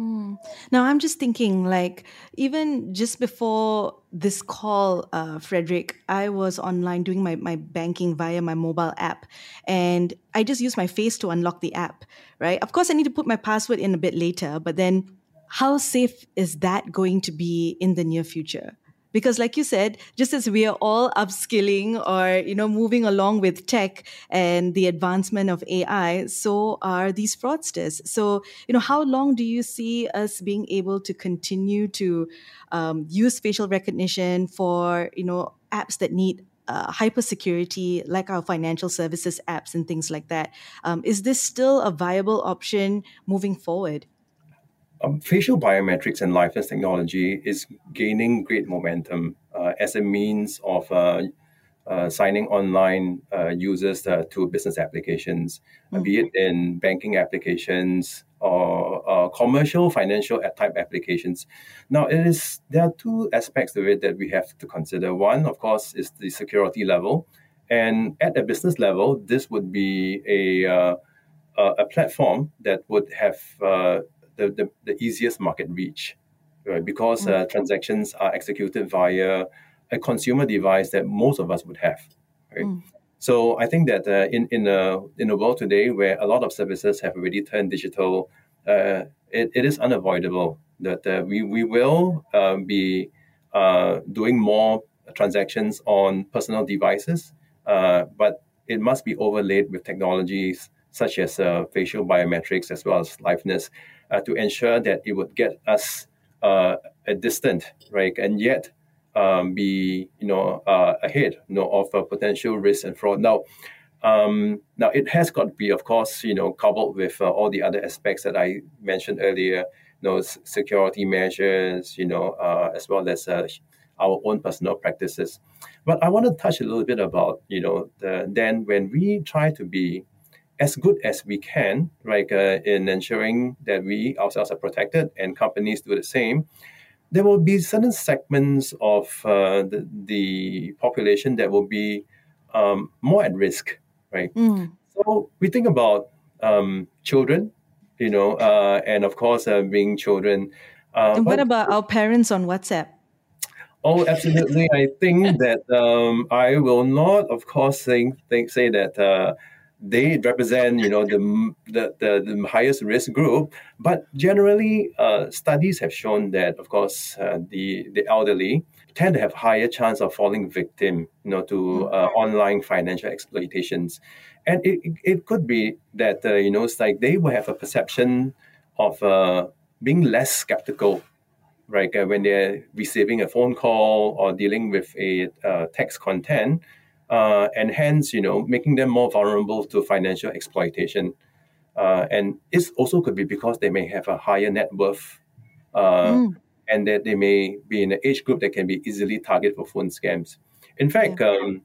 Mm. 0.00 0.38
Now 0.72 0.84
I'm 0.84 0.98
just 0.98 1.18
thinking, 1.18 1.64
like, 1.64 2.04
even 2.34 2.94
just 2.94 3.20
before 3.20 3.96
this 4.12 4.40
call, 4.40 5.06
uh, 5.12 5.38
Frederic, 5.38 5.96
I 6.08 6.30
was 6.30 6.58
online 6.58 7.02
doing 7.02 7.22
my, 7.22 7.36
my 7.36 7.56
banking 7.56 8.14
via 8.14 8.40
my 8.40 8.54
mobile 8.54 8.94
app, 8.96 9.26
and 9.68 10.14
I 10.32 10.42
just 10.42 10.62
used 10.62 10.78
my 10.78 10.86
face 10.86 11.18
to 11.18 11.28
unlock 11.28 11.60
the 11.60 11.74
app, 11.74 12.06
right? 12.38 12.58
Of 12.62 12.72
course, 12.72 12.88
I 12.90 12.94
need 12.94 13.04
to 13.04 13.10
put 13.10 13.26
my 13.26 13.36
password 13.36 13.78
in 13.78 13.92
a 13.92 13.98
bit 13.98 14.14
later, 14.14 14.58
but 14.58 14.76
then 14.76 15.18
how 15.48 15.76
safe 15.76 16.24
is 16.34 16.60
that 16.60 16.90
going 16.90 17.20
to 17.22 17.32
be 17.32 17.76
in 17.78 17.94
the 17.94 18.04
near 18.04 18.24
future? 18.24 18.78
Because 19.12 19.38
like 19.38 19.56
you 19.56 19.64
said 19.64 19.98
just 20.16 20.32
as 20.32 20.48
we 20.48 20.66
are 20.66 20.76
all 20.80 21.10
upskilling 21.12 22.00
or 22.06 22.46
you 22.46 22.54
know 22.54 22.68
moving 22.68 23.04
along 23.04 23.40
with 23.40 23.66
tech 23.66 24.04
and 24.30 24.74
the 24.74 24.86
advancement 24.86 25.50
of 25.50 25.62
ai 25.68 26.26
so 26.26 26.78
are 26.82 27.12
these 27.12 27.34
fraudsters 27.36 28.06
so 28.06 28.42
you 28.68 28.72
know 28.72 28.78
how 28.80 29.02
long 29.02 29.34
do 29.34 29.44
you 29.44 29.62
see 29.62 30.08
us 30.08 30.40
being 30.40 30.66
able 30.68 31.00
to 31.00 31.14
continue 31.14 31.88
to 31.88 32.28
um, 32.72 33.06
use 33.08 33.40
facial 33.40 33.68
recognition 33.68 34.46
for 34.46 35.10
you 35.16 35.24
know 35.24 35.54
apps 35.72 35.98
that 35.98 36.12
need 36.12 36.44
uh, 36.68 36.92
hyper 36.92 37.20
security, 37.20 38.00
like 38.06 38.30
our 38.30 38.42
financial 38.42 38.88
services 38.88 39.40
apps 39.48 39.74
and 39.74 39.88
things 39.88 40.08
like 40.08 40.28
that. 40.28 40.54
Um, 40.84 41.02
is 41.04 41.22
this 41.22 41.42
still 41.42 41.80
a 41.80 41.90
viable 41.90 42.42
option 42.42 43.02
moving 43.26 43.56
forward? 43.56 44.06
Um, 45.02 45.20
facial 45.20 45.58
biometrics 45.58 46.20
and 46.20 46.32
liveness 46.32 46.68
technology 46.68 47.40
is 47.44 47.66
gaining 47.94 48.44
great 48.44 48.68
momentum 48.68 49.34
uh, 49.54 49.72
as 49.80 49.96
a 49.96 50.00
means 50.02 50.60
of 50.62 50.90
uh, 50.92 51.22
uh, 51.86 52.10
signing 52.10 52.46
online 52.48 53.22
uh, 53.32 53.48
users 53.48 54.06
uh, 54.06 54.24
to 54.30 54.46
business 54.46 54.76
applications, 54.76 55.62
mm-hmm. 55.90 56.02
be 56.02 56.18
it 56.20 56.30
in 56.34 56.78
banking 56.78 57.16
applications 57.16 58.24
or 58.40 59.02
uh, 59.08 59.28
commercial 59.30 59.90
financial 59.90 60.40
type 60.56 60.76
applications. 60.76 61.46
Now, 61.88 62.06
it 62.06 62.26
is 62.26 62.60
there 62.68 62.84
are 62.84 62.92
two 62.98 63.30
aspects 63.32 63.76
of 63.76 63.88
it 63.88 64.02
that 64.02 64.18
we 64.18 64.28
have 64.28 64.56
to 64.58 64.66
consider. 64.66 65.14
One, 65.14 65.46
of 65.46 65.58
course, 65.58 65.94
is 65.94 66.10
the 66.18 66.28
security 66.28 66.84
level, 66.84 67.26
and 67.70 68.16
at 68.20 68.36
a 68.36 68.42
business 68.42 68.78
level, 68.78 69.20
this 69.24 69.50
would 69.50 69.72
be 69.72 70.22
a 70.28 70.96
a 71.58 71.84
platform 71.86 72.50
that 72.60 72.80
would 72.88 73.12
have 73.12 73.36
the, 74.40 74.50
the, 74.58 74.70
the 74.84 75.04
easiest 75.04 75.40
market 75.40 75.68
reach, 75.70 76.16
right? 76.66 76.84
Because 76.84 77.26
uh, 77.26 77.30
mm. 77.30 77.48
transactions 77.50 78.14
are 78.14 78.32
executed 78.34 78.88
via 78.90 79.44
a 79.90 79.98
consumer 79.98 80.46
device 80.46 80.90
that 80.90 81.06
most 81.06 81.38
of 81.40 81.50
us 81.50 81.64
would 81.66 81.76
have, 81.76 82.00
right? 82.56 82.64
Mm. 82.64 82.82
So 83.18 83.58
I 83.58 83.66
think 83.66 83.86
that 83.88 84.08
uh, 84.08 84.28
in 84.32 84.48
in 84.50 84.66
a 84.66 84.98
in 85.18 85.28
a 85.28 85.36
world 85.36 85.58
today 85.58 85.90
where 85.90 86.16
a 86.20 86.26
lot 86.26 86.42
of 86.42 86.52
services 86.52 87.00
have 87.02 87.12
already 87.16 87.42
turned 87.42 87.70
digital, 87.70 88.30
uh, 88.66 89.04
it, 89.30 89.50
it 89.54 89.64
is 89.66 89.78
unavoidable 89.78 90.58
that 90.80 91.06
uh, 91.06 91.22
we 91.26 91.42
we 91.42 91.64
will 91.64 92.24
uh, 92.32 92.56
be 92.56 93.10
uh, 93.52 94.00
doing 94.12 94.38
more 94.38 94.82
transactions 95.14 95.82
on 95.84 96.24
personal 96.32 96.64
devices, 96.64 97.34
uh, 97.66 98.04
but 98.16 98.42
it 98.68 98.80
must 98.80 99.04
be 99.04 99.16
overlaid 99.16 99.70
with 99.70 99.84
technologies 99.84 100.70
such 100.92 101.18
as 101.18 101.36
facial 101.72 102.04
biometrics 102.04 102.70
as 102.70 102.84
well 102.84 103.00
as 103.00 103.16
liveness 103.18 103.70
uh, 104.10 104.20
to 104.20 104.34
ensure 104.34 104.80
that 104.80 105.00
it 105.04 105.12
would 105.12 105.34
get 105.34 105.60
us 105.66 106.06
uh, 106.42 106.76
a 107.06 107.14
distant, 107.14 107.72
right, 107.90 108.16
and 108.18 108.40
yet 108.40 108.70
um, 109.14 109.54
be 109.54 110.08
you 110.18 110.26
know 110.26 110.62
uh, 110.66 110.94
ahead, 111.02 111.36
you 111.48 111.54
know, 111.54 111.68
of 111.70 111.88
a 111.94 112.04
potential 112.04 112.56
risk 112.58 112.84
and 112.84 112.96
fraud. 112.96 113.20
Now, 113.20 113.44
um, 114.02 114.60
now 114.76 114.88
it 114.90 115.08
has 115.08 115.30
got 115.30 115.44
to 115.44 115.52
be, 115.52 115.70
of 115.70 115.84
course, 115.84 116.24
you 116.24 116.34
know, 116.34 116.52
coupled 116.52 116.96
with 116.96 117.20
uh, 117.20 117.28
all 117.28 117.50
the 117.50 117.62
other 117.62 117.84
aspects 117.84 118.22
that 118.22 118.36
I 118.36 118.60
mentioned 118.80 119.18
earlier, 119.20 119.64
you 120.00 120.08
know, 120.08 120.20
security 120.20 121.04
measures, 121.04 121.98
you 121.98 122.06
know, 122.06 122.30
uh, 122.30 122.72
as 122.74 122.88
well 122.88 123.06
as 123.08 123.28
uh, 123.28 123.46
our 123.98 124.20
own 124.24 124.40
personal 124.40 124.74
practices. 124.74 125.40
But 125.84 126.02
I 126.02 126.08
want 126.08 126.26
to 126.26 126.32
touch 126.32 126.60
a 126.60 126.64
little 126.64 126.84
bit 126.84 126.98
about, 126.98 127.42
you 127.48 127.60
know, 127.60 127.90
the, 127.98 128.26
then 128.28 128.64
when 128.64 128.90
we 128.90 129.20
try 129.20 129.50
to 129.52 129.64
be 129.64 130.04
as 130.60 130.76
good 130.76 130.98
as 131.02 131.24
we 131.24 131.38
can, 131.38 131.90
right, 132.04 132.30
uh, 132.30 132.58
in 132.64 132.88
ensuring 132.88 133.56
that 133.64 133.82
we 133.82 134.16
ourselves 134.18 134.50
are 134.50 134.56
protected 134.56 135.10
and 135.16 135.36
companies 135.36 135.80
do 135.80 135.96
the 135.96 136.02
same, 136.02 136.46
there 137.10 137.24
will 137.24 137.38
be 137.38 137.58
certain 137.58 137.90
segments 137.90 138.74
of 138.80 139.06
uh, 139.24 139.62
the, 139.62 139.88
the 140.04 140.72
population 140.78 141.34
that 141.36 141.50
will 141.50 141.66
be 141.66 142.04
um, 142.54 142.90
more 143.00 143.24
at 143.24 143.34
risk, 143.34 143.78
right? 144.12 144.32
Mm. 144.34 144.72
So 144.94 145.30
we 145.40 145.48
think 145.48 145.66
about 145.66 146.08
um, 146.42 146.86
children, 147.02 147.50
you 147.98 148.10
know, 148.10 148.34
uh, 148.34 148.82
and 148.86 149.04
of 149.04 149.16
course, 149.16 149.48
uh, 149.48 149.62
being 149.62 149.96
children. 149.96 150.50
Uh, 150.94 151.14
and 151.16 151.26
what 151.26 151.40
about 151.40 151.72
our 151.72 151.82
parents 151.82 152.30
on 152.30 152.44
WhatsApp? 152.44 152.88
Oh, 153.82 154.06
absolutely. 154.06 154.68
I 154.74 154.88
think 155.00 155.38
that 155.38 155.62
um, 155.74 156.26
I 156.30 156.58
will 156.58 156.84
not, 156.84 157.30
of 157.30 157.46
course, 157.46 157.80
say, 157.80 158.12
think, 158.28 158.50
say 158.50 158.68
that 158.68 158.98
uh, 158.98 159.34
they 159.80 160.18
represent 160.18 160.78
you 160.78 160.88
know 160.88 161.04
the, 161.04 161.54
the, 161.66 161.94
the, 161.98 162.22
the 162.24 162.48
highest 162.48 162.82
risk 162.82 163.12
group. 163.12 163.54
But 163.78 164.12
generally 164.14 164.90
uh, 164.98 165.30
studies 165.30 165.78
have 165.80 165.92
shown 165.92 166.30
that 166.32 166.58
of 166.58 166.68
course 166.68 167.16
uh, 167.18 167.38
the 167.48 167.88
the 167.92 168.06
elderly 168.06 168.64
tend 168.94 169.14
to 169.14 169.20
have 169.20 169.32
higher 169.32 169.68
chance 169.68 170.00
of 170.00 170.12
falling 170.12 170.50
victim 170.50 171.08
you 171.24 171.30
know 171.30 171.42
to 171.42 171.88
uh, 171.88 172.08
online 172.14 172.62
financial 172.62 173.08
exploitations. 173.08 174.00
And 174.46 174.60
it, 174.64 174.80
it 175.04 175.26
could 175.26 175.46
be 175.46 175.76
that 175.94 176.24
uh, 176.24 176.34
you 176.34 176.50
know 176.50 176.64
it's 176.64 176.78
like 176.78 177.00
they 177.00 177.16
will 177.16 177.32
have 177.32 177.48
a 177.48 177.54
perception 177.54 178.34
of 178.78 179.02
uh, 179.02 179.48
being 179.82 180.02
less 180.02 180.30
skeptical 180.30 181.02
right 181.68 181.94
uh, 181.94 182.04
when 182.04 182.22
they're 182.22 182.64
receiving 182.74 183.22
a 183.22 183.28
phone 183.28 183.54
call 183.54 184.16
or 184.18 184.32
dealing 184.32 184.70
with 184.70 184.94
a 184.98 185.28
text 185.72 186.00
content 186.00 186.60
uh, 187.10 187.48
and 187.56 187.70
hence, 187.70 188.12
you 188.12 188.20
know, 188.20 188.42
making 188.46 188.76
them 188.76 188.88
more 188.88 189.10
vulnerable 189.10 189.64
to 189.64 189.82
financial 189.82 190.30
exploitation. 190.30 191.12
Uh, 191.76 192.06
and 192.10 192.36
it 192.52 192.64
also 192.76 193.00
could 193.00 193.14
be 193.14 193.24
because 193.24 193.58
they 193.58 193.70
may 193.70 193.86
have 193.86 194.08
a 194.08 194.16
higher 194.16 194.50
net 194.50 194.68
worth, 194.72 195.20
uh, 195.74 196.12
mm. 196.12 196.36
and 196.68 196.86
that 196.86 197.04
they 197.04 197.14
may 197.14 197.58
be 197.68 197.82
in 197.82 197.92
an 197.92 197.98
age 198.04 198.24
group 198.24 198.40
that 198.40 198.52
can 198.52 198.66
be 198.66 198.80
easily 198.84 199.18
targeted 199.18 199.56
for 199.56 199.66
phone 199.66 199.88
scams. 199.88 200.36
In 200.78 200.90
fact, 200.90 201.20
yeah. 201.20 201.30
um, 201.30 201.62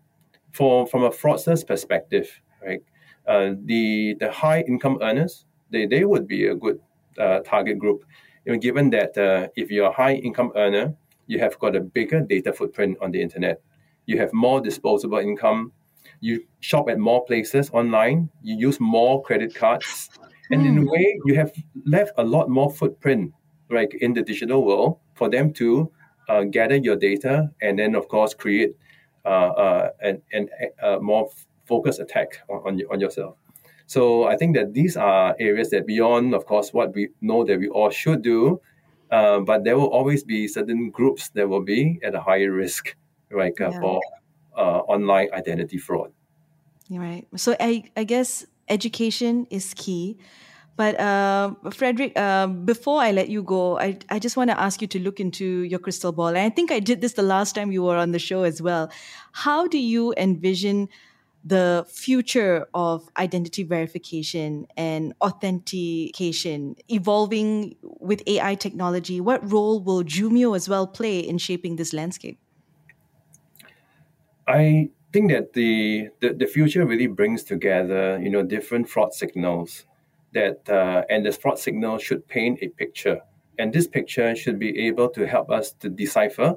for 0.52 0.88
from 0.88 1.04
a 1.04 1.10
fraudster's 1.10 1.64
perspective, 1.64 2.30
right, 2.66 2.82
uh, 3.28 3.54
the 3.66 4.16
the 4.20 4.32
high 4.32 4.62
income 4.62 5.00
earners 5.02 5.46
they, 5.70 5.86
they 5.86 6.06
would 6.06 6.28
be 6.28 6.48
a 6.48 6.56
good 6.56 6.80
uh, 7.20 7.40
target 7.40 7.80
group. 7.80 8.06
You 8.46 8.54
know, 8.54 8.60
given 8.60 8.90
that 8.92 9.18
uh, 9.18 9.48
if 9.56 9.72
you're 9.72 9.90
a 9.90 9.92
high 9.92 10.16
income 10.16 10.52
earner, 10.56 10.96
you 11.28 11.40
have 11.40 11.58
got 11.60 11.76
a 11.76 11.82
bigger 11.82 12.22
data 12.22 12.54
footprint 12.54 12.98
on 13.02 13.12
the 13.12 13.22
internet 13.22 13.62
you 14.06 14.18
have 14.18 14.32
more 14.34 14.62
disposable 14.62 15.18
income, 15.18 15.72
you 16.20 16.44
shop 16.60 16.90
at 16.90 17.00
more 17.00 17.26
places 17.26 17.70
online, 17.72 18.30
you 18.42 18.56
use 18.56 18.80
more 18.80 19.22
credit 19.24 19.54
cards, 19.54 20.10
and 20.52 20.62
mm. 20.62 20.68
in 20.68 20.78
a 20.78 20.82
hmm. 20.82 20.90
way, 20.90 21.20
you 21.26 21.36
have 21.36 21.52
left 21.86 22.12
a 22.18 22.24
lot 22.24 22.50
more 22.50 22.72
footprint 22.72 23.34
like 23.70 23.96
in 23.96 24.14
the 24.14 24.22
digital 24.22 24.64
world, 24.64 25.00
for 25.16 25.30
them 25.30 25.52
to 25.54 25.92
uh, 26.30 26.44
gather 26.44 26.76
your 26.76 26.96
data 26.96 27.50
and 27.62 27.80
then, 27.80 27.96
of 27.96 28.08
course, 28.08 28.34
create 28.34 28.76
uh, 29.26 29.28
uh, 29.28 29.90
an, 30.02 30.22
an, 30.34 30.50
a 30.84 31.00
more 31.00 31.30
focused 31.66 32.00
attack 32.00 32.40
on, 32.50 32.62
on, 32.66 32.82
on 32.92 33.00
yourself. 33.00 33.38
So 33.88 34.26
I 34.26 34.36
think 34.36 34.56
that 34.56 34.74
these 34.74 34.98
are 34.98 35.36
areas 35.40 35.70
that 35.70 35.86
beyond, 35.86 36.34
of 36.34 36.46
course, 36.46 36.74
what 36.74 36.94
we 36.94 37.10
know 37.22 37.44
that 37.44 37.60
we 37.60 37.70
all 37.70 37.90
should 37.90 38.22
do, 38.22 38.60
uh, 39.12 39.40
but 39.40 39.64
there 39.64 39.78
will 39.78 39.88
always 39.88 40.24
be 40.24 40.48
certain 40.48 40.90
groups 40.90 41.30
that 41.30 41.48
will 41.48 41.64
be 41.64 42.00
at 42.04 42.16
a 42.16 42.22
higher 42.22 42.52
risk, 42.52 42.96
right, 43.32 43.54
uh, 43.62 43.72
for 43.72 44.02
uh, 44.58 44.80
online 44.88 45.28
identity 45.34 45.78
fraud. 45.78 46.12
Right. 46.90 47.28
So 47.36 47.56
I, 47.60 47.84
I 47.98 48.04
guess 48.04 48.46
education 48.70 49.48
is 49.50 49.74
key. 49.74 50.18
But 50.78 51.00
uh, 51.00 51.54
Frederic, 51.72 52.14
uh, 52.18 52.48
before 52.48 53.02
I 53.02 53.12
let 53.12 53.30
you 53.30 53.44
go, 53.44 53.80
I, 53.80 53.98
I 54.10 54.20
just 54.20 54.36
want 54.36 54.50
to 54.50 54.60
ask 54.60 54.82
you 54.82 54.88
to 54.90 55.00
look 55.00 55.22
into 55.22 55.46
your 55.46 55.80
crystal 55.80 56.12
ball. 56.12 56.28
And 56.28 56.40
I 56.40 56.50
think 56.50 56.70
I 56.70 56.82
did 56.82 57.00
this 57.00 57.14
the 57.14 57.24
last 57.24 57.56
time 57.56 57.72
you 57.72 57.84
were 57.84 57.96
on 57.96 58.12
the 58.12 58.20
show 58.20 58.44
as 58.44 58.62
well. 58.62 58.92
How 59.32 59.68
do 59.68 59.78
you 59.78 60.14
envision 60.18 60.90
the 61.46 61.86
future 61.88 62.68
of 62.74 63.08
identity 63.18 63.64
verification 63.64 64.66
and 64.76 65.14
authentication 65.22 66.76
evolving 66.90 67.78
with 67.82 68.22
AI 68.28 68.56
technology? 68.56 69.22
What 69.22 69.50
role 69.50 69.82
will 69.82 70.04
Jumio 70.04 70.58
as 70.58 70.68
well 70.68 70.88
play 70.88 71.20
in 71.20 71.38
shaping 71.38 71.78
this 71.78 71.94
landscape? 71.94 72.38
I 74.48 74.90
think 75.12 75.32
that 75.32 75.54
the, 75.54 76.10
the, 76.22 76.34
the 76.34 76.46
future 76.46 76.86
really 76.86 77.08
brings 77.08 77.44
together, 77.44 78.20
you 78.22 78.30
know, 78.30 78.44
different 78.44 78.90
fraud 78.90 79.14
signals 79.14 79.86
that, 80.34 80.70
uh, 80.70 81.04
and 81.10 81.26
the 81.26 81.32
fraud 81.32 81.58
signal 81.58 81.98
should 81.98 82.28
paint 82.28 82.60
a 82.62 82.68
picture. 82.70 83.22
And 83.58 83.74
this 83.74 83.88
picture 83.88 84.36
should 84.36 84.60
be 84.60 84.88
able 84.88 85.10
to 85.10 85.26
help 85.26 85.50
us 85.50 85.72
to 85.80 85.90
decipher 85.90 86.56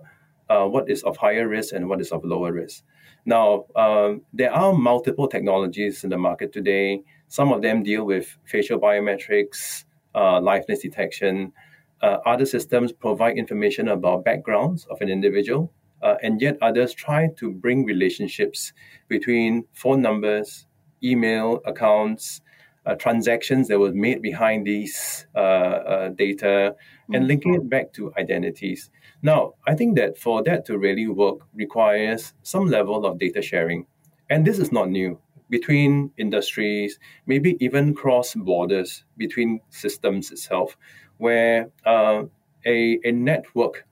uh, 0.51 0.64
what 0.64 0.90
is 0.90 1.03
of 1.05 1.16
higher 1.16 1.48
risk 1.48 1.72
and 1.72 1.88
what 1.88 2.01
is 2.01 2.11
of 2.11 2.24
lower 2.24 2.53
risk. 2.53 2.83
Now, 3.24 3.66
um, 3.77 4.22
there 4.33 4.53
are 4.53 4.72
multiple 4.72 5.29
technologies 5.29 6.03
in 6.03 6.11
the 6.11 6.18
market 6.18 6.53
today. 6.53 7.03
Some 7.29 7.53
of 7.53 7.62
them 7.62 7.83
deal 7.83 8.05
with 8.05 8.37
facial 8.44 8.81
biometrics, 8.81 9.85
uh, 10.14 10.40
liveness 10.40 10.81
detection. 10.83 11.53
Uh, 12.01 12.18
other 12.27 12.46
systems 12.46 12.92
provide 12.92 13.37
information 13.37 13.88
about 13.88 14.24
backgrounds 14.24 14.87
of 14.87 15.01
an 15.01 15.09
individual, 15.09 15.72
uh, 16.02 16.14
and 16.22 16.40
yet 16.40 16.56
others 16.62 16.94
try 16.94 17.28
to 17.37 17.50
bring 17.50 17.84
relationships 17.84 18.72
between 19.08 19.64
phone 19.72 20.02
numbers, 20.02 20.66
email 21.02 21.61
accounts, 21.64 22.40
uh, 22.87 22.94
transactions 22.94 23.68
that 23.68 23.78
were 23.78 23.92
made 23.92 24.22
behind 24.22 24.66
these 24.66 25.26
uh, 25.34 25.38
uh, 25.38 26.08
data, 26.11 26.74
and 27.08 27.16
mm-hmm. 27.16 27.26
linking 27.26 27.54
it 27.54 27.68
back 27.68 27.92
to 27.92 28.12
identities. 28.16 28.90
Now, 29.22 29.54
I 29.66 29.74
think 29.74 29.96
that 29.96 30.16
for 30.16 30.42
that 30.44 30.64
to 30.66 30.78
really 30.78 31.06
work 31.06 31.40
requires 31.54 32.34
some 32.42 32.66
level 32.66 33.04
of 33.04 33.18
data 33.18 33.42
sharing. 33.42 33.87
And 34.30 34.46
this 34.46 34.58
is 34.58 34.72
not 34.72 34.90
new 34.90 35.18
between 35.50 36.11
industries, 36.18 36.98
maybe 37.26 37.56
even 37.61 37.94
cross 37.94 38.34
borders 38.34 39.04
between 39.16 39.61
systems 39.70 40.30
itself, 40.30 40.76
where 41.16 41.70
uh, 41.84 42.22
a, 42.66 42.98
a 43.04 43.12
network 43.12 43.87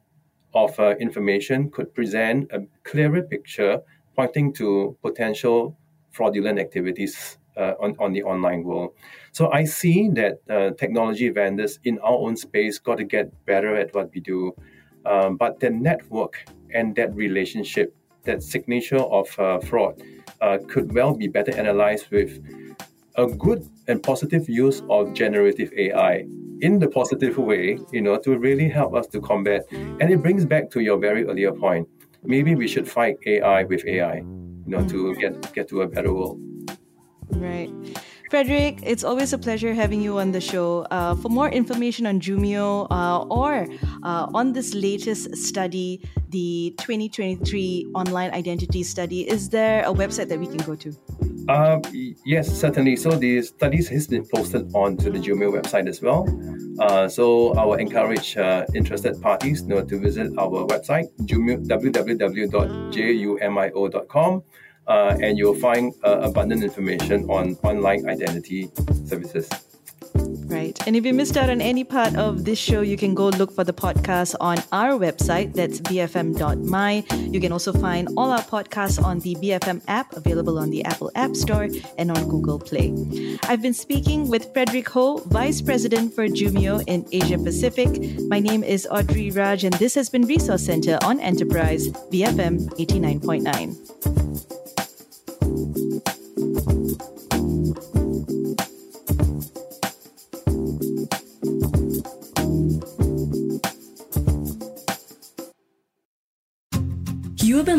of 0.57 0.79
uh, 0.81 0.97
information 0.97 1.71
could 1.71 1.95
present 1.95 2.51
a 2.53 2.61
clearer 2.85 3.23
picture 3.23 3.81
pointing 4.17 4.53
to 4.55 4.97
potential 5.03 5.77
fraudulent 6.11 6.59
activities 6.59 7.37
uh, 7.57 7.75
on, 7.81 7.95
on 7.99 8.13
the 8.13 8.23
online 8.23 8.65
world. 8.65 8.93
So 9.33 9.51
I 9.53 9.65
see 9.65 10.09
that 10.11 10.41
uh, 10.49 10.71
technology 10.79 11.29
vendors 11.29 11.79
in 11.85 11.99
our 11.99 12.19
own 12.25 12.37
space 12.37 12.79
got 12.79 12.97
to 12.99 13.05
get 13.05 13.27
better 13.45 13.77
at 13.77 13.95
what 13.95 14.11
we 14.15 14.21
do. 14.21 14.55
Um, 15.05 15.37
but 15.37 15.61
the 15.61 15.71
network 15.71 16.45
and 16.75 16.97
that 16.97 17.15
relationship, 17.15 17.95
that 18.25 18.43
signature 18.43 19.05
of 19.21 19.29
uh, 19.39 19.61
fraud, 19.61 20.03
uh, 20.41 20.59
could 20.69 20.93
well 20.95 21.15
be 21.15 21.29
better 21.29 21.53
analyzed 21.53 22.11
with 22.11 22.43
a 23.17 23.27
good 23.27 23.69
and 23.89 24.03
positive 24.03 24.49
use 24.49 24.83
of 24.91 25.15
generative 25.15 25.73
AI 25.77 26.27
in 26.61 26.79
the 26.79 26.89
positive 26.89 27.39
way, 27.39 27.79
you 27.93 28.01
know, 28.01 28.19
to 28.19 28.39
really 28.39 28.69
help 28.69 28.95
us 28.95 29.07
to 29.09 29.21
combat. 29.21 29.63
And 29.71 30.11
it 30.11 30.23
brings 30.23 30.45
back 30.45 30.71
to 30.71 30.81
your 30.81 30.99
very 30.99 31.25
earlier 31.25 31.53
point. 31.53 31.89
Maybe 32.23 32.55
we 32.55 32.67
should 32.67 32.89
fight 32.89 33.17
AI 33.27 33.65
with 33.65 33.85
AI, 33.87 34.17
you 34.17 34.65
know, 34.67 34.87
to 34.89 35.15
get 35.17 35.53
get 35.55 35.69
to 35.69 35.83
a 35.83 35.89
better 35.89 36.13
world. 36.13 36.41
Right. 37.31 37.71
Frederic, 38.31 38.81
it's 38.83 39.05
always 39.05 39.33
a 39.33 39.39
pleasure 39.39 39.73
having 39.73 40.01
you 40.01 40.19
on 40.19 40.33
the 40.33 40.41
show. 40.41 40.85
Uh, 40.91 41.15
for 41.15 41.29
more 41.29 41.49
information 41.49 42.07
on 42.07 42.21
Jumio 42.21 42.89
uh, 42.91 43.23
or 43.31 43.69
uh, 44.03 44.27
on 44.35 44.53
this 44.53 44.75
latest 44.75 45.37
study, 45.37 46.03
the 46.31 46.75
2023 46.79 47.87
online 47.95 48.33
identity 48.33 48.83
study, 48.83 49.29
is 49.29 49.49
there 49.51 49.85
a 49.85 49.95
website 49.95 50.29
that 50.29 50.41
we 50.41 50.47
can 50.47 50.59
go 50.59 50.75
to? 50.75 50.93
Uh, 51.49 51.81
yes, 52.25 52.49
certainly. 52.49 52.97
So 52.97 53.11
the 53.11 53.43
studies 53.43 53.89
has 53.89 54.07
been 54.07 54.25
posted 54.27 54.71
onto 54.75 55.11
the 55.11 55.19
Jumio 55.19 55.51
website 55.53 55.89
as 55.89 56.01
well. 56.03 56.29
Uh, 56.81 57.09
so 57.09 57.55
I 57.55 57.65
will 57.65 57.75
encourage 57.75 58.37
uh, 58.37 58.67
interested 58.75 59.21
parties 59.23 59.63
you 59.63 59.69
know, 59.69 59.85
to 59.85 59.99
visit 59.99 60.33
our 60.39 60.67
website, 60.67 61.07
Jumio, 61.27 61.65
www.jumio.com 61.67 64.43
uh, 64.87 65.17
and 65.21 65.39
you'll 65.39 65.55
find 65.55 65.93
uh, 66.05 66.21
abundant 66.21 66.63
information 66.63 67.29
on 67.29 67.57
online 67.63 68.09
identity 68.09 68.71
services. 69.05 69.49
Right. 70.47 70.79
And 70.87 70.95
if 70.95 71.05
you 71.05 71.13
missed 71.13 71.37
out 71.37 71.51
on 71.51 71.61
any 71.61 71.83
part 71.83 72.15
of 72.15 72.45
this 72.45 72.59
show, 72.59 72.81
you 72.81 72.97
can 72.97 73.15
go 73.15 73.29
look 73.29 73.51
for 73.51 73.65
the 73.65 73.73
podcast 73.73 74.37
on 74.41 74.59
our 74.71 74.93
website. 74.93 75.55
That's 75.55 75.81
bfm.my. 75.81 77.05
You 77.33 77.41
can 77.41 77.51
also 77.51 77.73
find 77.73 78.09
all 78.17 78.31
our 78.31 78.43
podcasts 78.43 79.03
on 79.03 79.19
the 79.21 79.35
BFM 79.37 79.83
app, 79.89 80.13
available 80.13 80.59
on 80.59 80.71
the 80.71 80.85
Apple 80.85 81.11
App 81.17 81.35
Store 81.35 81.69
and 81.99 82.11
on 82.11 82.29
Google 82.29 82.61
Play. 82.61 82.95
I've 83.45 83.61
been 83.61 83.75
speaking 83.75 84.29
with 84.29 84.53
Frederic 84.53 84.89
Ho, 84.91 85.19
Vice 85.27 85.61
President 85.61 86.15
for 86.15 86.29
Jumio 86.29 86.83
in 86.87 87.05
Asia 87.11 87.39
Pacific. 87.39 87.89
My 88.29 88.39
name 88.39 88.63
is 88.63 88.87
Audrey 88.91 89.31
Raj, 89.33 89.65
and 89.65 89.75
this 89.75 89.95
has 89.97 90.09
been 90.09 90.23
Resource 90.23 90.65
Center 90.65 90.99
on 91.03 91.19
Enterprise, 91.19 91.89
BFM 91.89 92.71
89.9. 92.79 94.56